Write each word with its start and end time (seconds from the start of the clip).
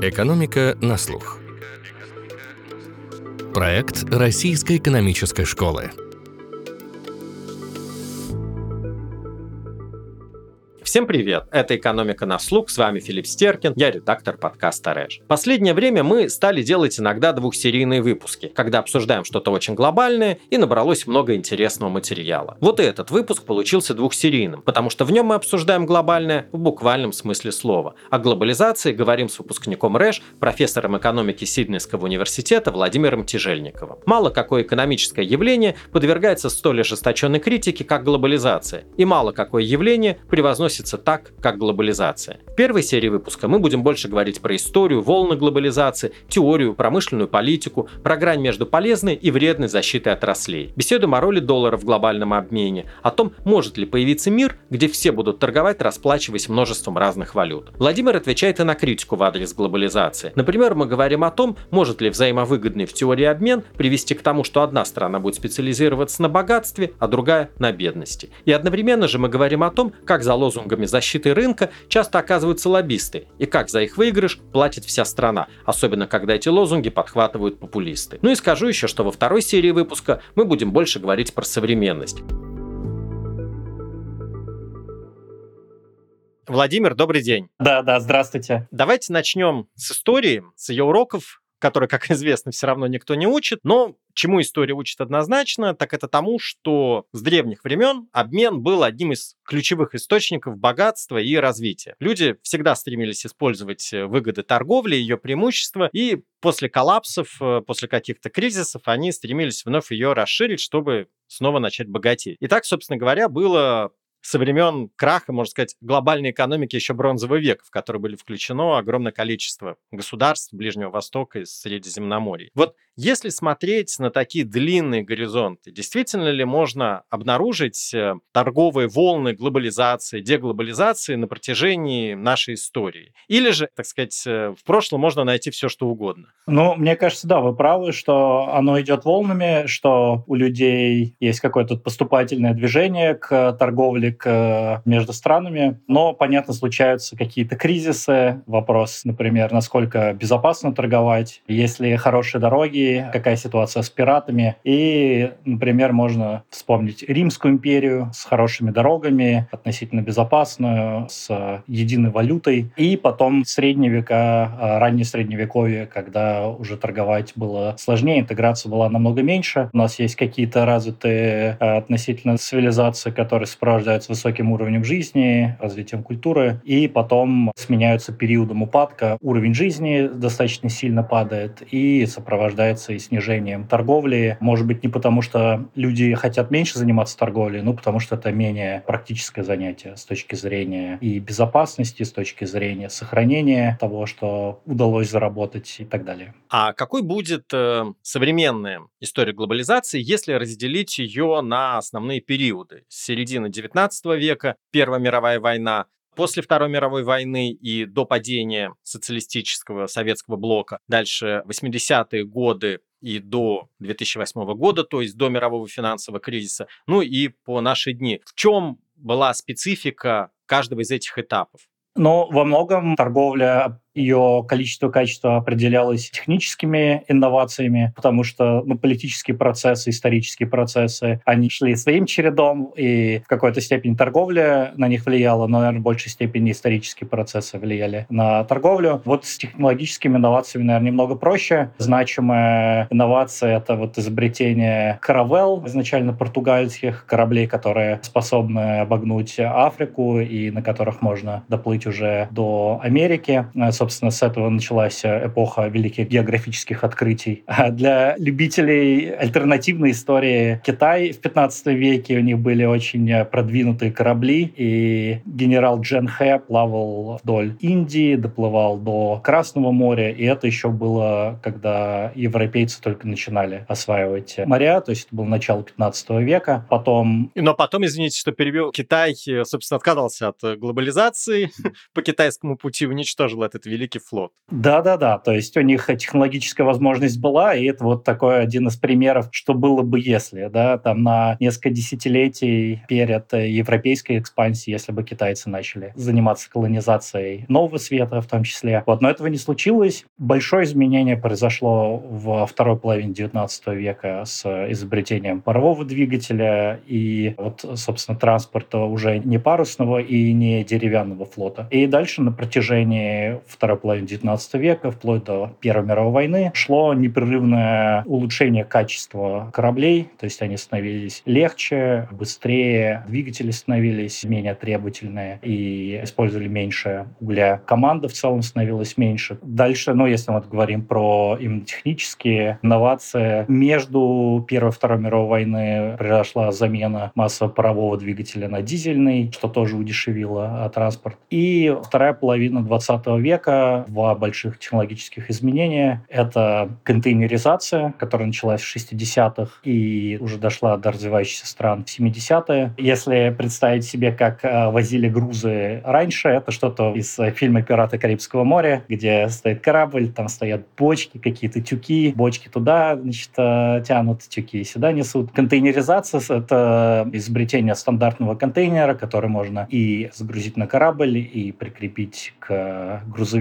Экономика 0.00 0.78
на 0.80 0.96
слух. 0.96 1.38
Проект 3.52 4.04
Российской 4.04 4.76
экономической 4.76 5.44
школы. 5.44 5.90
Всем 10.88 11.06
привет! 11.06 11.44
Это 11.50 11.76
«Экономика 11.76 12.24
на 12.24 12.38
слух», 12.38 12.70
с 12.70 12.78
вами 12.78 12.98
Филипп 12.98 13.26
Стеркин, 13.26 13.74
я 13.76 13.90
редактор 13.90 14.38
подкаста 14.38 14.94
«Рэш». 14.94 15.20
Последнее 15.28 15.74
время 15.74 16.02
мы 16.02 16.30
стали 16.30 16.62
делать 16.62 16.98
иногда 16.98 17.34
двухсерийные 17.34 18.00
выпуски, 18.00 18.46
когда 18.46 18.78
обсуждаем 18.78 19.24
что-то 19.24 19.50
очень 19.50 19.74
глобальное 19.74 20.38
и 20.48 20.56
набралось 20.56 21.06
много 21.06 21.34
интересного 21.34 21.90
материала. 21.90 22.56
Вот 22.62 22.80
и 22.80 22.84
этот 22.84 23.10
выпуск 23.10 23.42
получился 23.42 23.92
двухсерийным, 23.92 24.62
потому 24.62 24.88
что 24.88 25.04
в 25.04 25.12
нем 25.12 25.26
мы 25.26 25.34
обсуждаем 25.34 25.84
глобальное 25.84 26.46
в 26.52 26.58
буквальном 26.58 27.12
смысле 27.12 27.52
слова. 27.52 27.94
О 28.08 28.18
глобализации 28.18 28.92
говорим 28.92 29.28
с 29.28 29.38
выпускником 29.38 29.94
РЭШ, 29.94 30.22
профессором 30.40 30.96
экономики 30.96 31.44
Сиднейского 31.44 32.06
университета 32.06 32.72
Владимиром 32.72 33.26
Тяжельниковым. 33.26 33.98
Мало 34.06 34.30
какое 34.30 34.62
экономическое 34.62 35.26
явление 35.26 35.76
подвергается 35.92 36.48
столь 36.48 36.80
ожесточенной 36.80 37.40
критике, 37.40 37.84
как 37.84 38.04
глобализация, 38.04 38.84
и 38.96 39.04
мало 39.04 39.32
какое 39.32 39.62
явление 39.62 40.16
превозносит 40.30 40.77
относится 40.78 40.98
так, 40.98 41.32
как 41.40 41.58
глобализация. 41.58 42.38
В 42.46 42.54
первой 42.54 42.82
серии 42.82 43.08
выпуска 43.08 43.48
мы 43.48 43.58
будем 43.58 43.82
больше 43.82 44.08
говорить 44.08 44.40
про 44.40 44.54
историю, 44.54 45.02
волны 45.02 45.36
глобализации, 45.36 46.12
теорию, 46.28 46.74
промышленную 46.74 47.28
политику, 47.28 47.88
про 48.02 48.16
грань 48.16 48.40
между 48.40 48.66
полезной 48.66 49.14
и 49.14 49.30
вредной 49.30 49.68
защитой 49.68 50.12
отраслей. 50.12 50.72
Беседуем 50.76 51.14
о 51.14 51.20
роли 51.20 51.40
доллара 51.40 51.76
в 51.76 51.84
глобальном 51.84 52.32
обмене, 52.32 52.86
о 53.02 53.10
том, 53.10 53.32
может 53.44 53.76
ли 53.76 53.86
появиться 53.86 54.30
мир, 54.30 54.56
где 54.70 54.88
все 54.88 55.10
будут 55.12 55.38
торговать, 55.38 55.82
расплачиваясь 55.82 56.48
множеством 56.48 56.96
разных 56.96 57.34
валют. 57.34 57.70
Владимир 57.78 58.16
отвечает 58.16 58.60
и 58.60 58.64
на 58.64 58.74
критику 58.74 59.16
в 59.16 59.22
адрес 59.22 59.54
глобализации. 59.54 60.32
Например, 60.36 60.74
мы 60.74 60.86
говорим 60.86 61.24
о 61.24 61.30
том, 61.30 61.56
может 61.70 62.00
ли 62.00 62.10
взаимовыгодный 62.10 62.86
в 62.86 62.92
теории 62.92 63.24
обмен 63.24 63.62
привести 63.76 64.14
к 64.14 64.22
тому, 64.22 64.44
что 64.44 64.62
одна 64.62 64.84
страна 64.84 65.18
будет 65.18 65.34
специализироваться 65.34 66.22
на 66.22 66.28
богатстве, 66.28 66.92
а 66.98 67.08
другая 67.08 67.50
на 67.58 67.72
бедности. 67.72 68.30
И 68.44 68.52
одновременно 68.52 69.08
же 69.08 69.18
мы 69.18 69.28
говорим 69.28 69.62
о 69.62 69.70
том, 69.70 69.92
как 70.04 70.22
за 70.22 70.34
лозунг 70.34 70.67
лозунгами 70.68 70.86
защиты 70.86 71.34
рынка 71.34 71.70
часто 71.88 72.18
оказываются 72.18 72.68
лоббисты, 72.68 73.26
и 73.38 73.46
как 73.46 73.70
за 73.70 73.82
их 73.82 73.96
выигрыш 73.96 74.38
платит 74.52 74.84
вся 74.84 75.04
страна, 75.04 75.48
особенно 75.64 76.06
когда 76.06 76.34
эти 76.34 76.48
лозунги 76.48 76.90
подхватывают 76.90 77.58
популисты. 77.58 78.18
Ну 78.22 78.30
и 78.30 78.34
скажу 78.34 78.68
еще, 78.68 78.86
что 78.86 79.04
во 79.04 79.10
второй 79.10 79.42
серии 79.42 79.70
выпуска 79.70 80.20
мы 80.34 80.44
будем 80.44 80.72
больше 80.72 81.00
говорить 81.00 81.32
про 81.34 81.44
современность. 81.44 82.18
Владимир, 86.46 86.94
добрый 86.94 87.22
день. 87.22 87.48
Да, 87.58 87.82
да, 87.82 88.00
здравствуйте. 88.00 88.68
Давайте 88.70 89.12
начнем 89.12 89.66
с 89.74 89.92
истории, 89.92 90.42
с 90.56 90.70
ее 90.70 90.84
уроков, 90.84 91.42
которые, 91.58 91.88
как 91.88 92.10
известно, 92.10 92.52
все 92.52 92.66
равно 92.66 92.86
никто 92.86 93.14
не 93.14 93.26
учит. 93.26 93.60
Но 93.62 93.96
чему 94.14 94.40
история 94.40 94.74
учит 94.74 95.00
однозначно, 95.00 95.74
так 95.74 95.94
это 95.94 96.08
тому, 96.08 96.38
что 96.38 97.06
с 97.12 97.22
древних 97.22 97.62
времен 97.62 98.08
обмен 98.12 98.60
был 98.60 98.82
одним 98.82 99.12
из 99.12 99.36
ключевых 99.44 99.94
источников 99.94 100.58
богатства 100.58 101.18
и 101.18 101.36
развития. 101.36 101.94
Люди 102.00 102.36
всегда 102.42 102.74
стремились 102.74 103.24
использовать 103.24 103.92
э, 103.92 104.06
выгоды 104.06 104.42
торговли, 104.42 104.96
ее 104.96 105.18
преимущества, 105.18 105.88
и 105.92 106.22
после 106.40 106.68
коллапсов, 106.68 107.36
э, 107.40 107.62
после 107.66 107.88
каких-то 107.88 108.28
кризисов 108.28 108.82
они 108.86 109.12
стремились 109.12 109.64
вновь 109.64 109.92
ее 109.92 110.14
расширить, 110.14 110.60
чтобы 110.60 111.08
снова 111.28 111.60
начать 111.60 111.88
богатеть. 111.88 112.36
И 112.40 112.48
так, 112.48 112.64
собственно 112.64 112.98
говоря, 112.98 113.28
было 113.28 113.92
со 114.20 114.38
времен 114.38 114.90
краха, 114.96 115.32
можно 115.32 115.50
сказать, 115.50 115.76
глобальной 115.80 116.30
экономики 116.30 116.76
еще 116.76 116.94
бронзового 116.94 117.36
века, 117.36 117.64
в 117.64 117.70
который 117.70 118.00
были 118.00 118.16
включено 118.16 118.78
огромное 118.78 119.12
количество 119.12 119.76
государств 119.90 120.52
Ближнего 120.52 120.90
Востока 120.90 121.40
и 121.40 121.44
Средиземноморья. 121.44 122.50
Вот 122.54 122.74
если 123.00 123.28
смотреть 123.28 123.96
на 124.00 124.10
такие 124.10 124.44
длинные 124.44 125.04
горизонты, 125.04 125.70
действительно 125.70 126.30
ли 126.30 126.44
можно 126.44 127.04
обнаружить 127.10 127.94
э, 127.94 128.14
торговые 128.32 128.88
волны 128.88 129.34
глобализации, 129.34 130.20
деглобализации 130.20 131.14
на 131.14 131.28
протяжении 131.28 132.14
нашей 132.14 132.54
истории? 132.54 133.12
Или 133.28 133.50
же, 133.50 133.68
так 133.76 133.86
сказать, 133.86 134.20
э, 134.26 134.52
в 134.58 134.64
прошлом 134.64 135.00
можно 135.00 135.22
найти 135.22 135.50
все, 135.50 135.68
что 135.68 135.86
угодно? 135.86 136.32
Ну, 136.48 136.74
мне 136.74 136.96
кажется, 136.96 137.28
да, 137.28 137.38
вы 137.38 137.54
правы, 137.54 137.92
что 137.92 138.48
оно 138.52 138.80
идет 138.80 139.04
волнами, 139.04 139.68
что 139.68 140.24
у 140.26 140.34
людей 140.34 141.14
есть 141.20 141.38
какое-то 141.38 141.76
поступательное 141.76 142.52
движение 142.52 143.14
к 143.14 143.52
торговле 143.52 144.07
к, 144.10 144.82
между 144.84 145.12
странами. 145.12 145.78
Но, 145.86 146.12
понятно, 146.12 146.54
случаются 146.54 147.16
какие-то 147.16 147.56
кризисы. 147.56 148.42
Вопрос, 148.46 149.02
например, 149.04 149.52
насколько 149.52 150.12
безопасно 150.12 150.74
торговать, 150.74 151.42
есть 151.48 151.80
ли 151.80 151.96
хорошие 151.96 152.40
дороги, 152.40 153.06
какая 153.12 153.36
ситуация 153.36 153.82
с 153.82 153.90
пиратами. 153.90 154.56
И, 154.64 155.32
например, 155.44 155.92
можно 155.92 156.44
вспомнить 156.50 157.02
Римскую 157.02 157.54
империю 157.54 158.10
с 158.14 158.24
хорошими 158.24 158.70
дорогами, 158.70 159.48
относительно 159.50 160.00
безопасную, 160.00 161.08
с 161.08 161.62
единой 161.66 162.10
валютой. 162.10 162.70
И 162.76 162.96
потом 162.96 163.44
средние 163.44 163.90
века, 163.90 164.52
а, 164.58 164.78
раннее 164.78 165.04
средневековье, 165.04 165.86
когда 165.86 166.48
уже 166.48 166.76
торговать 166.76 167.32
было 167.36 167.74
сложнее, 167.78 168.20
интеграция 168.20 168.70
была 168.70 168.88
намного 168.88 169.22
меньше. 169.22 169.70
У 169.72 169.76
нас 169.76 169.98
есть 169.98 170.16
какие-то 170.16 170.64
развитые 170.64 171.56
а, 171.60 171.78
относительно 171.78 172.36
цивилизации, 172.36 173.10
которые 173.10 173.46
сопровождаются 173.98 174.12
высоким 174.12 174.52
уровнем 174.52 174.84
жизни, 174.84 175.56
развитием 175.60 176.02
культуры, 176.02 176.60
и 176.64 176.88
потом 176.88 177.52
сменяются 177.56 178.12
периодом 178.12 178.62
упадка. 178.62 179.16
Уровень 179.20 179.54
жизни 179.54 180.08
достаточно 180.08 180.68
сильно 180.68 181.02
падает 181.02 181.62
и 181.70 182.06
сопровождается 182.06 182.92
и 182.92 182.98
снижением 182.98 183.66
торговли. 183.66 184.36
Может 184.40 184.66
быть, 184.66 184.82
не 184.82 184.88
потому, 184.88 185.22
что 185.22 185.68
люди 185.74 186.14
хотят 186.14 186.50
меньше 186.50 186.78
заниматься 186.78 187.16
торговлей, 187.18 187.62
но 187.62 187.74
потому 187.74 188.00
что 188.00 188.16
это 188.16 188.32
менее 188.32 188.82
практическое 188.86 189.42
занятие 189.42 189.96
с 189.96 190.04
точки 190.04 190.34
зрения 190.36 190.98
и 191.00 191.18
безопасности, 191.18 192.02
с 192.02 192.12
точки 192.12 192.44
зрения 192.44 192.90
сохранения 192.90 193.76
того, 193.80 194.06
что 194.06 194.60
удалось 194.66 195.10
заработать 195.10 195.76
и 195.80 195.84
так 195.84 196.04
далее. 196.04 196.34
А 196.50 196.72
какой 196.72 197.02
будет 197.02 197.52
э, 197.52 197.84
современная 198.02 198.80
история 199.00 199.32
глобализации, 199.32 200.00
если 200.00 200.32
разделить 200.32 200.98
ее 200.98 201.40
на 201.42 201.78
основные 201.78 202.20
периоды? 202.20 202.84
С 202.88 203.04
середины 203.04 203.48
19 203.50 203.87
века, 204.16 204.56
Первая 204.70 205.00
мировая 205.00 205.40
война, 205.40 205.86
после 206.18 206.42
Второй 206.42 206.68
мировой 206.68 207.04
войны 207.04 207.50
и 207.50 207.84
до 207.84 208.04
падения 208.04 208.74
социалистического 208.82 209.86
советского 209.86 210.36
блока, 210.36 210.80
дальше 210.88 211.42
80-е 211.46 212.24
годы 212.24 212.80
и 213.00 213.20
до 213.20 213.68
2008 213.78 214.54
года, 214.54 214.82
то 214.82 215.00
есть 215.00 215.16
до 215.16 215.28
мирового 215.28 215.68
финансового 215.68 216.20
кризиса, 216.20 216.66
ну 216.86 217.02
и 217.02 217.28
по 217.28 217.60
наши 217.60 217.92
дни. 217.92 218.20
В 218.24 218.34
чем 218.34 218.80
была 218.96 219.32
специфика 219.32 220.30
каждого 220.46 220.80
из 220.80 220.90
этих 220.90 221.16
этапов? 221.18 221.60
Но 221.94 222.28
во 222.28 222.44
многом 222.44 222.96
торговля 222.96 223.80
ее 223.98 224.44
количество 224.46 224.88
качество 224.88 225.36
определялось 225.36 226.10
техническими 226.10 227.04
инновациями, 227.08 227.92
потому 227.96 228.24
что 228.24 228.62
ну, 228.64 228.78
политические 228.78 229.36
процессы, 229.36 229.90
исторические 229.90 230.48
процессы, 230.48 231.20
они 231.24 231.50
шли 231.50 231.76
своим 231.76 232.06
чередом, 232.06 232.72
и 232.76 233.20
в 233.24 233.28
какой-то 233.28 233.60
степени 233.60 233.94
торговля 233.94 234.72
на 234.76 234.88
них 234.88 235.06
влияла, 235.06 235.46
но, 235.46 235.58
наверное, 235.58 235.80
в 235.80 235.82
большей 235.82 236.10
степени 236.10 236.52
исторические 236.52 237.08
процессы 237.08 237.58
влияли 237.58 238.06
на 238.08 238.44
торговлю. 238.44 239.02
Вот 239.04 239.24
с 239.24 239.38
технологическими 239.38 240.16
инновациями, 240.16 240.66
наверное, 240.66 240.90
немного 240.90 241.14
проще. 241.14 241.70
Значимая 241.78 242.86
инновация— 242.90 243.56
это 243.58 243.74
вот 243.74 243.98
изобретение 243.98 244.98
каравел, 245.00 245.62
изначально 245.66 246.12
португальских 246.12 247.04
кораблей, 247.06 247.46
которые 247.46 248.00
способны 248.02 248.80
обогнуть 248.80 249.36
Африку 249.38 250.20
и 250.20 250.50
на 250.50 250.62
которых 250.62 251.02
можно 251.02 251.44
доплыть 251.48 251.86
уже 251.86 252.28
до 252.30 252.80
Америки. 252.82 253.46
Собственно, 253.70 253.87
собственно, 253.88 254.10
с 254.10 254.22
этого 254.22 254.50
началась 254.50 255.04
э, 255.04 255.26
эпоха 255.26 255.66
великих 255.66 256.08
географических 256.08 256.84
открытий. 256.84 257.44
А 257.58 257.70
для 257.70 258.16
любителей 258.18 259.10
альтернативной 259.10 259.90
истории 259.90 260.60
Китай 260.64 261.10
в 261.10 261.18
15 261.18 261.66
веке 261.66 262.18
у 262.18 262.20
них 262.20 262.38
были 262.38 262.64
очень 262.64 263.10
э, 263.10 263.24
продвинутые 263.24 263.90
корабли, 263.90 264.52
и 264.56 265.20
генерал 265.24 265.80
Джен 265.80 266.06
Хэ 266.06 266.40
плавал 266.46 267.18
вдоль 267.22 267.56
Индии, 267.60 268.16
доплывал 268.16 268.78
до 268.78 269.20
Красного 269.24 269.72
моря, 269.72 270.12
и 270.12 270.24
это 270.24 270.46
еще 270.46 270.68
было, 270.68 271.40
когда 271.42 272.12
европейцы 272.14 272.80
только 272.80 273.08
начинали 273.08 273.64
осваивать 273.68 274.36
моря, 274.46 274.80
то 274.80 274.90
есть 274.90 275.06
это 275.06 275.16
было 275.16 275.24
начало 275.24 275.62
15 275.62 276.10
века. 276.20 276.66
Потом... 276.68 277.32
Но 277.34 277.54
потом, 277.54 277.84
извините, 277.86 278.18
что 278.18 278.32
перебил, 278.32 278.70
Китай, 278.70 279.14
э, 279.26 279.44
собственно, 279.44 279.76
отказался 279.76 280.28
от 280.28 280.58
глобализации, 280.58 281.50
по 281.94 282.02
китайскому 282.02 282.56
пути 282.56 282.86
уничтожил 282.86 283.42
этот 283.42 283.66
великий 283.66 283.77
великий 283.78 284.00
флот. 284.00 284.32
Да-да-да, 284.50 285.18
то 285.18 285.32
есть 285.32 285.56
у 285.56 285.60
них 285.60 285.90
технологическая 285.98 286.62
возможность 286.62 287.20
была, 287.20 287.54
и 287.54 287.66
это 287.66 287.84
вот 287.84 288.04
такой 288.04 288.40
один 288.40 288.68
из 288.68 288.76
примеров, 288.76 289.28
что 289.30 289.52
было 289.52 289.82
бы 289.82 290.00
если, 290.00 290.48
да, 290.48 290.78
там 290.78 291.02
на 291.02 291.36
несколько 291.38 291.68
десятилетий 291.68 292.82
перед 292.88 293.30
европейской 293.32 294.18
экспансией, 294.18 294.72
если 294.72 294.92
бы 294.92 295.02
китайцы 295.02 295.50
начали 295.50 295.92
заниматься 295.96 296.50
колонизацией 296.50 297.44
нового 297.48 297.76
света 297.76 298.22
в 298.22 298.26
том 298.26 298.42
числе. 298.42 298.82
Вот, 298.86 299.02
но 299.02 299.10
этого 299.10 299.26
не 299.26 299.36
случилось. 299.36 300.06
Большое 300.16 300.64
изменение 300.64 301.16
произошло 301.16 301.98
во 301.98 302.46
второй 302.46 302.78
половине 302.78 303.12
19 303.12 303.66
века 303.68 304.22
с 304.24 304.46
изобретением 304.70 305.42
парового 305.42 305.84
двигателя 305.84 306.80
и 306.86 307.34
вот, 307.36 307.64
собственно, 307.74 308.18
транспорта 308.18 308.78
уже 308.78 309.18
не 309.18 309.38
парусного 309.38 309.98
и 309.98 310.32
не 310.32 310.64
деревянного 310.64 311.26
флота. 311.26 311.68
И 311.70 311.86
дальше 311.86 312.22
на 312.22 312.32
протяжении 312.32 313.40
второй 313.58 313.76
половины 313.76 314.06
19 314.06 314.54
века, 314.54 314.92
вплоть 314.92 315.24
до 315.24 315.50
Первой 315.60 315.84
мировой 315.84 316.12
войны, 316.12 316.52
шло 316.54 316.94
непрерывное 316.94 318.04
улучшение 318.06 318.64
качества 318.64 319.50
кораблей, 319.52 320.08
то 320.18 320.24
есть 320.24 320.40
они 320.42 320.56
становились 320.56 321.22
легче, 321.26 322.08
быстрее, 322.12 323.04
двигатели 323.08 323.50
становились 323.50 324.22
менее 324.22 324.54
требовательные 324.54 325.40
и 325.42 326.00
использовали 326.04 326.46
меньше 326.46 327.08
угля. 327.20 327.60
Команда 327.66 328.08
в 328.08 328.12
целом 328.12 328.42
становилась 328.42 328.96
меньше. 328.96 329.38
Дальше, 329.42 329.92
ну, 329.92 330.06
если 330.06 330.30
мы 330.30 330.40
говорим 330.40 330.82
про 330.84 331.36
именно 331.40 331.64
технические 331.64 332.60
инновации, 332.62 333.44
между 333.48 334.44
Первой 334.48 334.68
и 334.68 334.72
Второй 334.72 334.98
мировой 334.98 335.28
войны 335.28 335.96
произошла 335.98 336.52
замена 336.52 337.10
массового 337.16 337.52
парового 337.52 337.96
двигателя 337.96 338.48
на 338.48 338.62
дизельный, 338.62 339.32
что 339.32 339.48
тоже 339.48 339.76
удешевило 339.76 340.70
транспорт. 340.72 341.16
И 341.30 341.76
вторая 341.82 342.12
половина 342.12 342.62
20 342.62 343.06
века, 343.18 343.47
два 343.88 344.14
больших 344.14 344.58
технологических 344.58 345.30
изменения. 345.30 346.04
Это 346.08 346.70
контейнеризация, 346.84 347.94
которая 347.98 348.26
началась 348.26 348.62
в 348.62 348.76
60-х 348.76 349.60
и 349.64 350.18
уже 350.20 350.38
дошла 350.38 350.76
до 350.76 350.92
развивающихся 350.92 351.46
стран 351.46 351.84
в 351.84 351.98
70-е. 351.98 352.74
Если 352.76 353.34
представить 353.36 353.84
себе, 353.84 354.12
как 354.12 354.44
э, 354.44 354.70
возили 354.70 355.08
грузы 355.08 355.82
раньше, 355.84 356.28
это 356.28 356.50
что-то 356.50 356.92
из 356.94 357.18
фильма 357.34 357.62
«Пираты 357.62 357.98
Карибского 357.98 358.44
моря», 358.44 358.84
где 358.88 359.28
стоит 359.28 359.60
корабль, 359.60 360.10
там 360.10 360.28
стоят 360.28 360.66
бочки, 360.76 361.18
какие-то 361.18 361.60
тюки, 361.60 362.12
бочки 362.14 362.48
туда, 362.48 362.96
значит, 362.96 363.30
э, 363.36 363.82
тянут, 363.86 364.22
тюки 364.22 364.62
сюда 364.64 364.92
несут. 364.92 365.32
Контейнеризация— 365.32 366.20
это 366.28 367.08
изобретение 367.12 367.74
стандартного 367.74 368.34
контейнера, 368.34 368.94
который 368.94 369.30
можно 369.30 369.66
и 369.70 370.10
загрузить 370.14 370.56
на 370.56 370.66
корабль, 370.66 371.18
и 371.18 371.52
прикрепить 371.52 372.34
к 372.38 373.02
грузовику, 373.06 373.37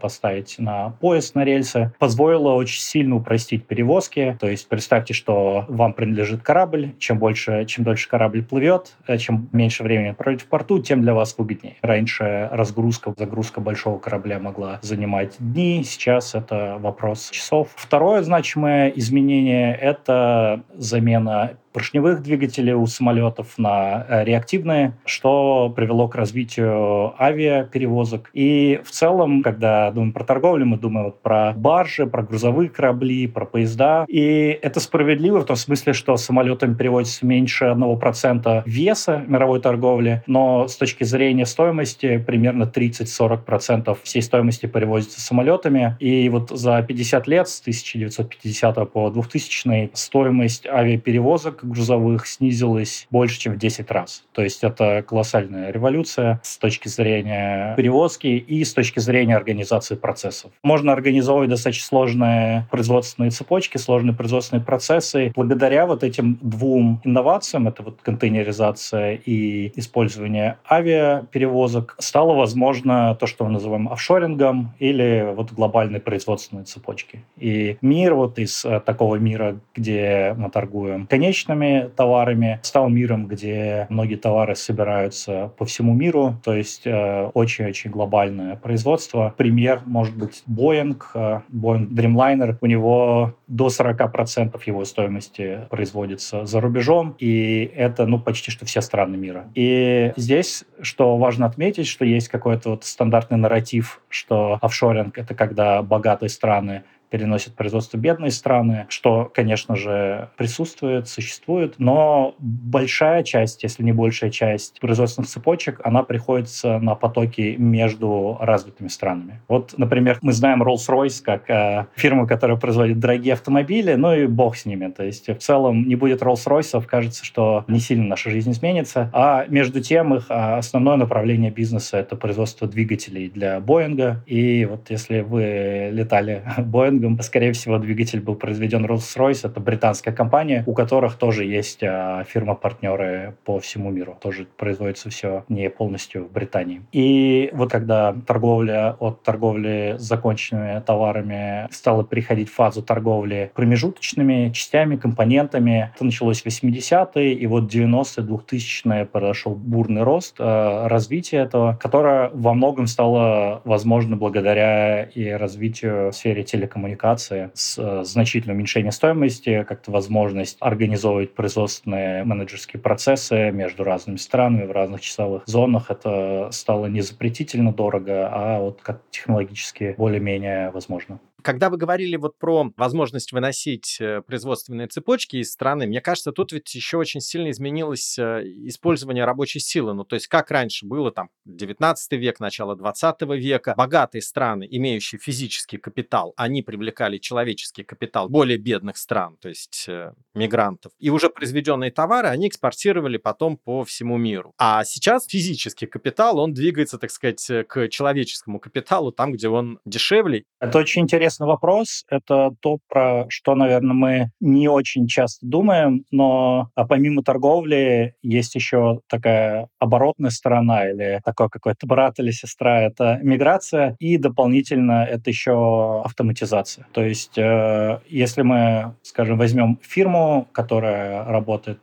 поставить 0.00 0.56
на 0.58 0.90
поезд 1.00 1.34
на 1.34 1.44
рельсы. 1.44 1.92
Позволило 1.98 2.52
очень 2.52 2.80
сильно 2.80 3.16
упростить 3.16 3.66
перевозки. 3.66 4.36
То 4.40 4.48
есть 4.48 4.68
представьте, 4.68 5.14
что 5.14 5.64
вам 5.68 5.92
принадлежит 5.92 6.42
корабль. 6.42 6.92
Чем 6.98 7.18
больше, 7.18 7.64
чем 7.66 7.84
дольше 7.84 8.08
корабль 8.08 8.42
плывет, 8.42 8.96
э, 9.06 9.18
чем 9.18 9.48
меньше 9.52 9.82
времени 9.82 10.12
проводит 10.12 10.42
в 10.42 10.46
порту, 10.46 10.80
тем 10.80 11.02
для 11.02 11.14
вас 11.14 11.34
выгоднее. 11.36 11.76
Раньше 11.82 12.48
разгрузка, 12.52 13.14
загрузка 13.16 13.60
большого 13.60 13.98
корабля 13.98 14.38
могла 14.38 14.78
занимать 14.82 15.36
дни, 15.38 15.82
сейчас 15.84 16.34
это 16.34 16.78
вопрос 16.80 17.30
часов. 17.30 17.68
Второе 17.76 18.22
значимое 18.22 18.88
изменение— 18.88 19.74
это 19.80 20.62
замена 20.74 21.52
поршневых 21.72 22.22
двигателей 22.22 22.72
у 22.72 22.86
самолетов 22.86 23.58
на 23.58 24.04
э, 24.08 24.24
реактивные, 24.24 24.94
что 25.04 25.72
привело 25.74 26.08
к 26.08 26.14
развитию 26.14 27.14
авиаперевозок. 27.20 28.30
И 28.32 28.80
в 28.84 28.90
целом, 28.90 29.42
когда 29.42 29.90
думаем 29.90 30.12
про 30.12 30.24
торговлю, 30.24 30.66
мы 30.66 30.78
думаем 30.78 31.06
вот 31.06 31.20
про 31.20 31.52
баржи, 31.56 32.06
про 32.06 32.22
грузовые 32.22 32.68
корабли, 32.68 33.26
про 33.26 33.44
поезда. 33.44 34.04
И 34.08 34.58
это 34.62 34.80
справедливо 34.80 35.40
в 35.40 35.44
том 35.44 35.56
смысле, 35.56 35.92
что 35.92 36.16
самолетами 36.16 36.74
переводится 36.74 37.24
меньше 37.26 37.66
1% 37.66 38.62
веса 38.66 39.24
мировой 39.26 39.60
торговли, 39.60 40.22
но 40.26 40.68
с 40.68 40.76
точки 40.76 41.04
зрения 41.04 41.46
стоимости 41.46 42.18
примерно 42.18 42.64
30-40% 42.64 43.96
всей 44.02 44.22
стоимости 44.22 44.66
перевозится 44.66 45.20
самолетами. 45.20 45.96
И 46.00 46.28
вот 46.28 46.50
за 46.50 46.82
50 46.82 47.26
лет, 47.28 47.48
с 47.48 47.60
1950 47.60 48.92
по 48.92 49.10
2000 49.10 49.90
стоимость 49.94 50.66
авиаперевозок 50.66 51.59
грузовых 51.64 52.26
снизилась 52.26 53.06
больше, 53.10 53.38
чем 53.38 53.54
в 53.54 53.58
10 53.58 53.90
раз. 53.90 54.24
То 54.32 54.42
есть 54.42 54.64
это 54.64 55.04
колоссальная 55.06 55.70
революция 55.70 56.40
с 56.42 56.58
точки 56.58 56.88
зрения 56.88 57.74
перевозки 57.76 58.26
и 58.26 58.64
с 58.64 58.74
точки 58.74 59.00
зрения 59.00 59.36
организации 59.36 59.94
процессов. 59.94 60.50
Можно 60.62 60.92
организовывать 60.92 61.50
достаточно 61.50 61.86
сложные 61.86 62.66
производственные 62.70 63.30
цепочки, 63.30 63.78
сложные 63.78 64.14
производственные 64.14 64.64
процессы. 64.64 65.32
Благодаря 65.34 65.86
вот 65.86 66.04
этим 66.04 66.38
двум 66.40 67.00
инновациям, 67.04 67.68
это 67.68 67.82
вот 67.82 68.00
контейнеризация 68.02 69.14
и 69.14 69.72
использование 69.76 70.58
авиаперевозок, 70.70 71.96
стало 71.98 72.34
возможно 72.34 73.16
то, 73.18 73.26
что 73.26 73.44
мы 73.44 73.52
называем 73.52 73.88
офшорингом 73.88 74.74
или 74.78 75.32
вот 75.34 75.52
глобальной 75.52 76.00
производственной 76.00 76.64
цепочки. 76.64 77.22
И 77.36 77.76
мир 77.80 78.14
вот 78.14 78.38
из 78.38 78.64
э, 78.64 78.80
такого 78.80 79.16
мира, 79.16 79.58
где 79.74 80.34
мы 80.36 80.50
торгуем 80.50 81.06
конечными 81.06 81.49
конечными 81.50 81.90
товарами, 81.96 82.60
стал 82.62 82.88
миром, 82.88 83.26
где 83.26 83.86
многие 83.88 84.16
товары 84.16 84.54
собираются 84.54 85.52
по 85.58 85.64
всему 85.64 85.94
миру, 85.94 86.36
то 86.44 86.54
есть 86.54 86.86
э, 86.86 87.30
очень-очень 87.34 87.90
глобальное 87.90 88.56
производство. 88.56 89.34
Пример 89.36 89.82
может 89.86 90.16
быть 90.16 90.42
Boeing, 90.48 90.96
э, 91.14 91.40
Boeing 91.52 91.88
Dreamliner, 91.88 92.56
у 92.60 92.66
него 92.66 93.34
до 93.46 93.68
40% 93.68 94.60
его 94.66 94.84
стоимости 94.84 95.60
производится 95.70 96.46
за 96.46 96.60
рубежом, 96.60 97.16
и 97.18 97.70
это 97.74 98.06
ну, 98.06 98.18
почти 98.18 98.50
что 98.50 98.64
все 98.64 98.80
страны 98.80 99.16
мира. 99.16 99.46
И 99.54 100.12
здесь, 100.16 100.64
что 100.80 101.16
важно 101.16 101.46
отметить, 101.46 101.86
что 101.86 102.04
есть 102.04 102.28
какой-то 102.28 102.70
вот 102.70 102.84
стандартный 102.84 103.38
нарратив, 103.38 104.00
что 104.08 104.58
офшоринг— 104.60 105.18
это 105.18 105.34
когда 105.34 105.82
богатые 105.82 106.28
страны 106.28 106.82
переносят 107.10 107.54
производство 107.54 107.96
бедные 107.96 108.30
страны, 108.30 108.86
что, 108.88 109.30
конечно 109.34 109.76
же, 109.76 110.30
присутствует, 110.36 111.08
существует, 111.08 111.74
но 111.78 112.34
большая 112.38 113.22
часть, 113.22 113.62
если 113.62 113.82
не 113.82 113.92
большая 113.92 114.30
часть 114.30 114.80
производственных 114.80 115.28
цепочек, 115.28 115.80
она 115.84 116.02
приходится 116.02 116.78
на 116.78 116.94
потоки 116.94 117.56
между 117.58 118.38
развитыми 118.40 118.88
странами. 118.88 119.40
Вот, 119.48 119.74
например, 119.76 120.18
мы 120.22 120.32
знаем 120.32 120.62
Rolls-Royce 120.62 121.22
как 121.22 121.50
э, 121.50 121.86
фирму, 121.96 122.26
которая 122.26 122.56
производит 122.56 122.98
дорогие 122.98 123.34
автомобили, 123.34 123.94
ну 123.94 124.14
и 124.14 124.26
бог 124.26 124.56
с 124.56 124.64
ними. 124.64 124.88
То 124.90 125.04
есть 125.04 125.28
в 125.28 125.38
целом 125.38 125.88
не 125.88 125.96
будет 125.96 126.22
Rolls-Royce, 126.22 126.84
кажется, 126.86 127.24
что 127.24 127.64
не 127.68 127.80
сильно 127.80 128.06
наша 128.06 128.30
жизнь 128.30 128.50
изменится. 128.50 129.10
А 129.12 129.46
между 129.48 129.80
тем 129.80 130.14
их 130.14 130.26
а, 130.28 130.58
основное 130.58 130.96
направление 130.96 131.50
бизнеса— 131.50 131.96
это 131.98 132.16
производство 132.16 132.68
двигателей 132.68 133.28
для 133.28 133.60
Боинга. 133.60 134.22
И 134.26 134.64
вот 134.64 134.90
если 134.90 135.20
вы 135.20 135.90
летали 135.92 136.42
Боинг, 136.58 136.99
Боингом. 137.00 137.20
Скорее 137.22 137.52
всего, 137.52 137.78
двигатель 137.78 138.20
был 138.20 138.34
произведен 138.34 138.84
Rolls-Royce. 138.84 139.48
Это 139.48 139.60
британская 139.60 140.12
компания, 140.12 140.62
у 140.66 140.74
которых 140.74 141.14
тоже 141.14 141.44
есть 141.44 141.82
а, 141.82 142.24
фирма-партнеры 142.24 143.34
по 143.44 143.58
всему 143.58 143.90
миру. 143.90 144.16
Тоже 144.20 144.46
производится 144.56 145.10
все 145.10 145.44
не 145.48 145.70
полностью 145.70 146.24
в 146.24 146.32
Британии. 146.32 146.82
И 146.92 147.50
вот 147.52 147.70
когда 147.70 148.14
торговля 148.26 148.96
от 148.98 149.22
торговли 149.22 149.96
с 149.98 150.02
законченными 150.02 150.80
товарами 150.80 151.68
стала 151.70 152.04
переходить 152.04 152.50
в 152.50 152.54
фазу 152.54 152.82
торговли 152.82 153.50
промежуточными 153.54 154.50
частями, 154.52 154.96
компонентами, 154.96 155.92
это 155.94 156.04
началось 156.04 156.42
в 156.42 156.46
80-е, 156.46 157.34
и 157.34 157.46
вот 157.46 157.72
90-е, 157.72 158.26
2000-е 158.26 159.06
произошел 159.06 159.54
бурный 159.54 160.02
рост, 160.02 160.36
э, 160.38 160.86
развитие 160.86 161.42
этого, 161.42 161.78
которое 161.80 162.30
во 162.32 162.54
многом 162.54 162.86
стало 162.86 163.62
возможно 163.64 164.16
благодаря 164.16 165.04
и 165.04 165.30
развитию 165.30 166.10
в 166.10 166.12
сфере 166.12 166.42
телекоммуникаций 166.42 166.89
коммуникации 166.96 167.50
с 167.54 167.78
э, 167.78 168.04
значительным 168.04 168.56
уменьшением 168.56 168.92
стоимости, 168.92 169.64
как-то 169.68 169.90
возможность 169.90 170.56
организовывать 170.60 171.34
производственные 171.34 172.24
менеджерские 172.24 172.80
процессы 172.80 173.50
между 173.50 173.84
разными 173.84 174.16
странами 174.16 174.66
в 174.66 174.72
разных 174.72 175.00
часовых 175.00 175.42
зонах. 175.46 175.90
Это 175.90 176.48
стало 176.52 176.86
не 176.86 177.00
запретительно 177.00 177.72
дорого, 177.72 178.28
а 178.32 178.60
вот 178.60 178.80
как 178.82 179.02
технологически 179.10 179.94
более-менее 179.96 180.70
возможно. 180.70 181.20
Когда 181.42 181.70
вы 181.70 181.76
говорили 181.76 182.16
вот 182.16 182.38
про 182.38 182.72
возможность 182.76 183.32
выносить 183.32 183.98
э, 184.00 184.22
производственные 184.22 184.88
цепочки 184.88 185.36
из 185.36 185.52
страны, 185.52 185.86
мне 185.86 186.00
кажется, 186.00 186.32
тут 186.32 186.52
ведь 186.52 186.74
еще 186.74 186.96
очень 186.96 187.20
сильно 187.20 187.50
изменилось 187.50 188.18
э, 188.18 188.42
использование 188.66 189.24
рабочей 189.24 189.60
силы. 189.60 189.94
Ну, 189.94 190.04
то 190.04 190.14
есть 190.14 190.26
как 190.26 190.50
раньше 190.50 190.86
было, 190.86 191.10
там, 191.10 191.30
19 191.44 192.12
век, 192.12 192.40
начало 192.40 192.76
20 192.76 193.22
века, 193.22 193.74
богатые 193.76 194.22
страны, 194.22 194.66
имеющие 194.70 195.18
физический 195.18 195.78
капитал, 195.78 196.32
они 196.36 196.62
привлекали 196.62 197.18
человеческий 197.18 197.84
капитал 197.84 198.28
более 198.28 198.58
бедных 198.58 198.96
стран, 198.96 199.36
то 199.40 199.48
есть 199.48 199.86
э, 199.88 200.12
мигрантов. 200.34 200.92
И 200.98 201.10
уже 201.10 201.30
произведенные 201.30 201.90
товары 201.90 202.28
они 202.28 202.48
экспортировали 202.48 203.16
потом 203.16 203.56
по 203.56 203.84
всему 203.84 204.16
миру. 204.16 204.54
А 204.58 204.84
сейчас 204.84 205.26
физический 205.26 205.86
капитал, 205.86 206.38
он 206.38 206.52
двигается, 206.54 206.98
так 206.98 207.10
сказать, 207.10 207.46
к 207.68 207.88
человеческому 207.88 208.60
капиталу, 208.60 209.12
там, 209.12 209.32
где 209.32 209.48
он 209.48 209.80
дешевле. 209.84 210.44
Это 210.60 210.78
очень 210.78 211.02
интересный 211.30 211.46
вопрос. 211.46 212.04
Это 212.10 212.50
то, 212.60 212.78
про 212.88 213.26
что, 213.28 213.54
наверное, 213.54 213.94
мы 213.94 214.30
не 214.40 214.68
очень 214.68 215.06
часто 215.06 215.46
думаем, 215.46 216.04
но 216.10 216.70
а 216.74 216.86
помимо 216.86 217.22
торговли 217.22 218.14
есть 218.22 218.54
еще 218.54 219.00
такая 219.08 219.68
оборотная 219.78 220.30
сторона 220.30 220.88
или 220.90 221.20
такой 221.24 221.48
какой-то 221.48 221.86
брат 221.86 222.18
или 222.18 222.32
сестра. 222.32 222.82
Это 222.82 223.18
миграция 223.22 223.96
и 224.00 224.16
дополнительно 224.16 225.04
это 225.04 225.30
еще 225.30 226.02
автоматизация. 226.04 226.86
То 226.92 227.02
есть 227.02 227.38
э, 227.38 228.00
если 228.08 228.42
мы, 228.42 228.94
скажем, 229.02 229.38
возьмем 229.38 229.78
фирму, 229.82 230.48
которая 230.52 231.24
работает 231.24 231.78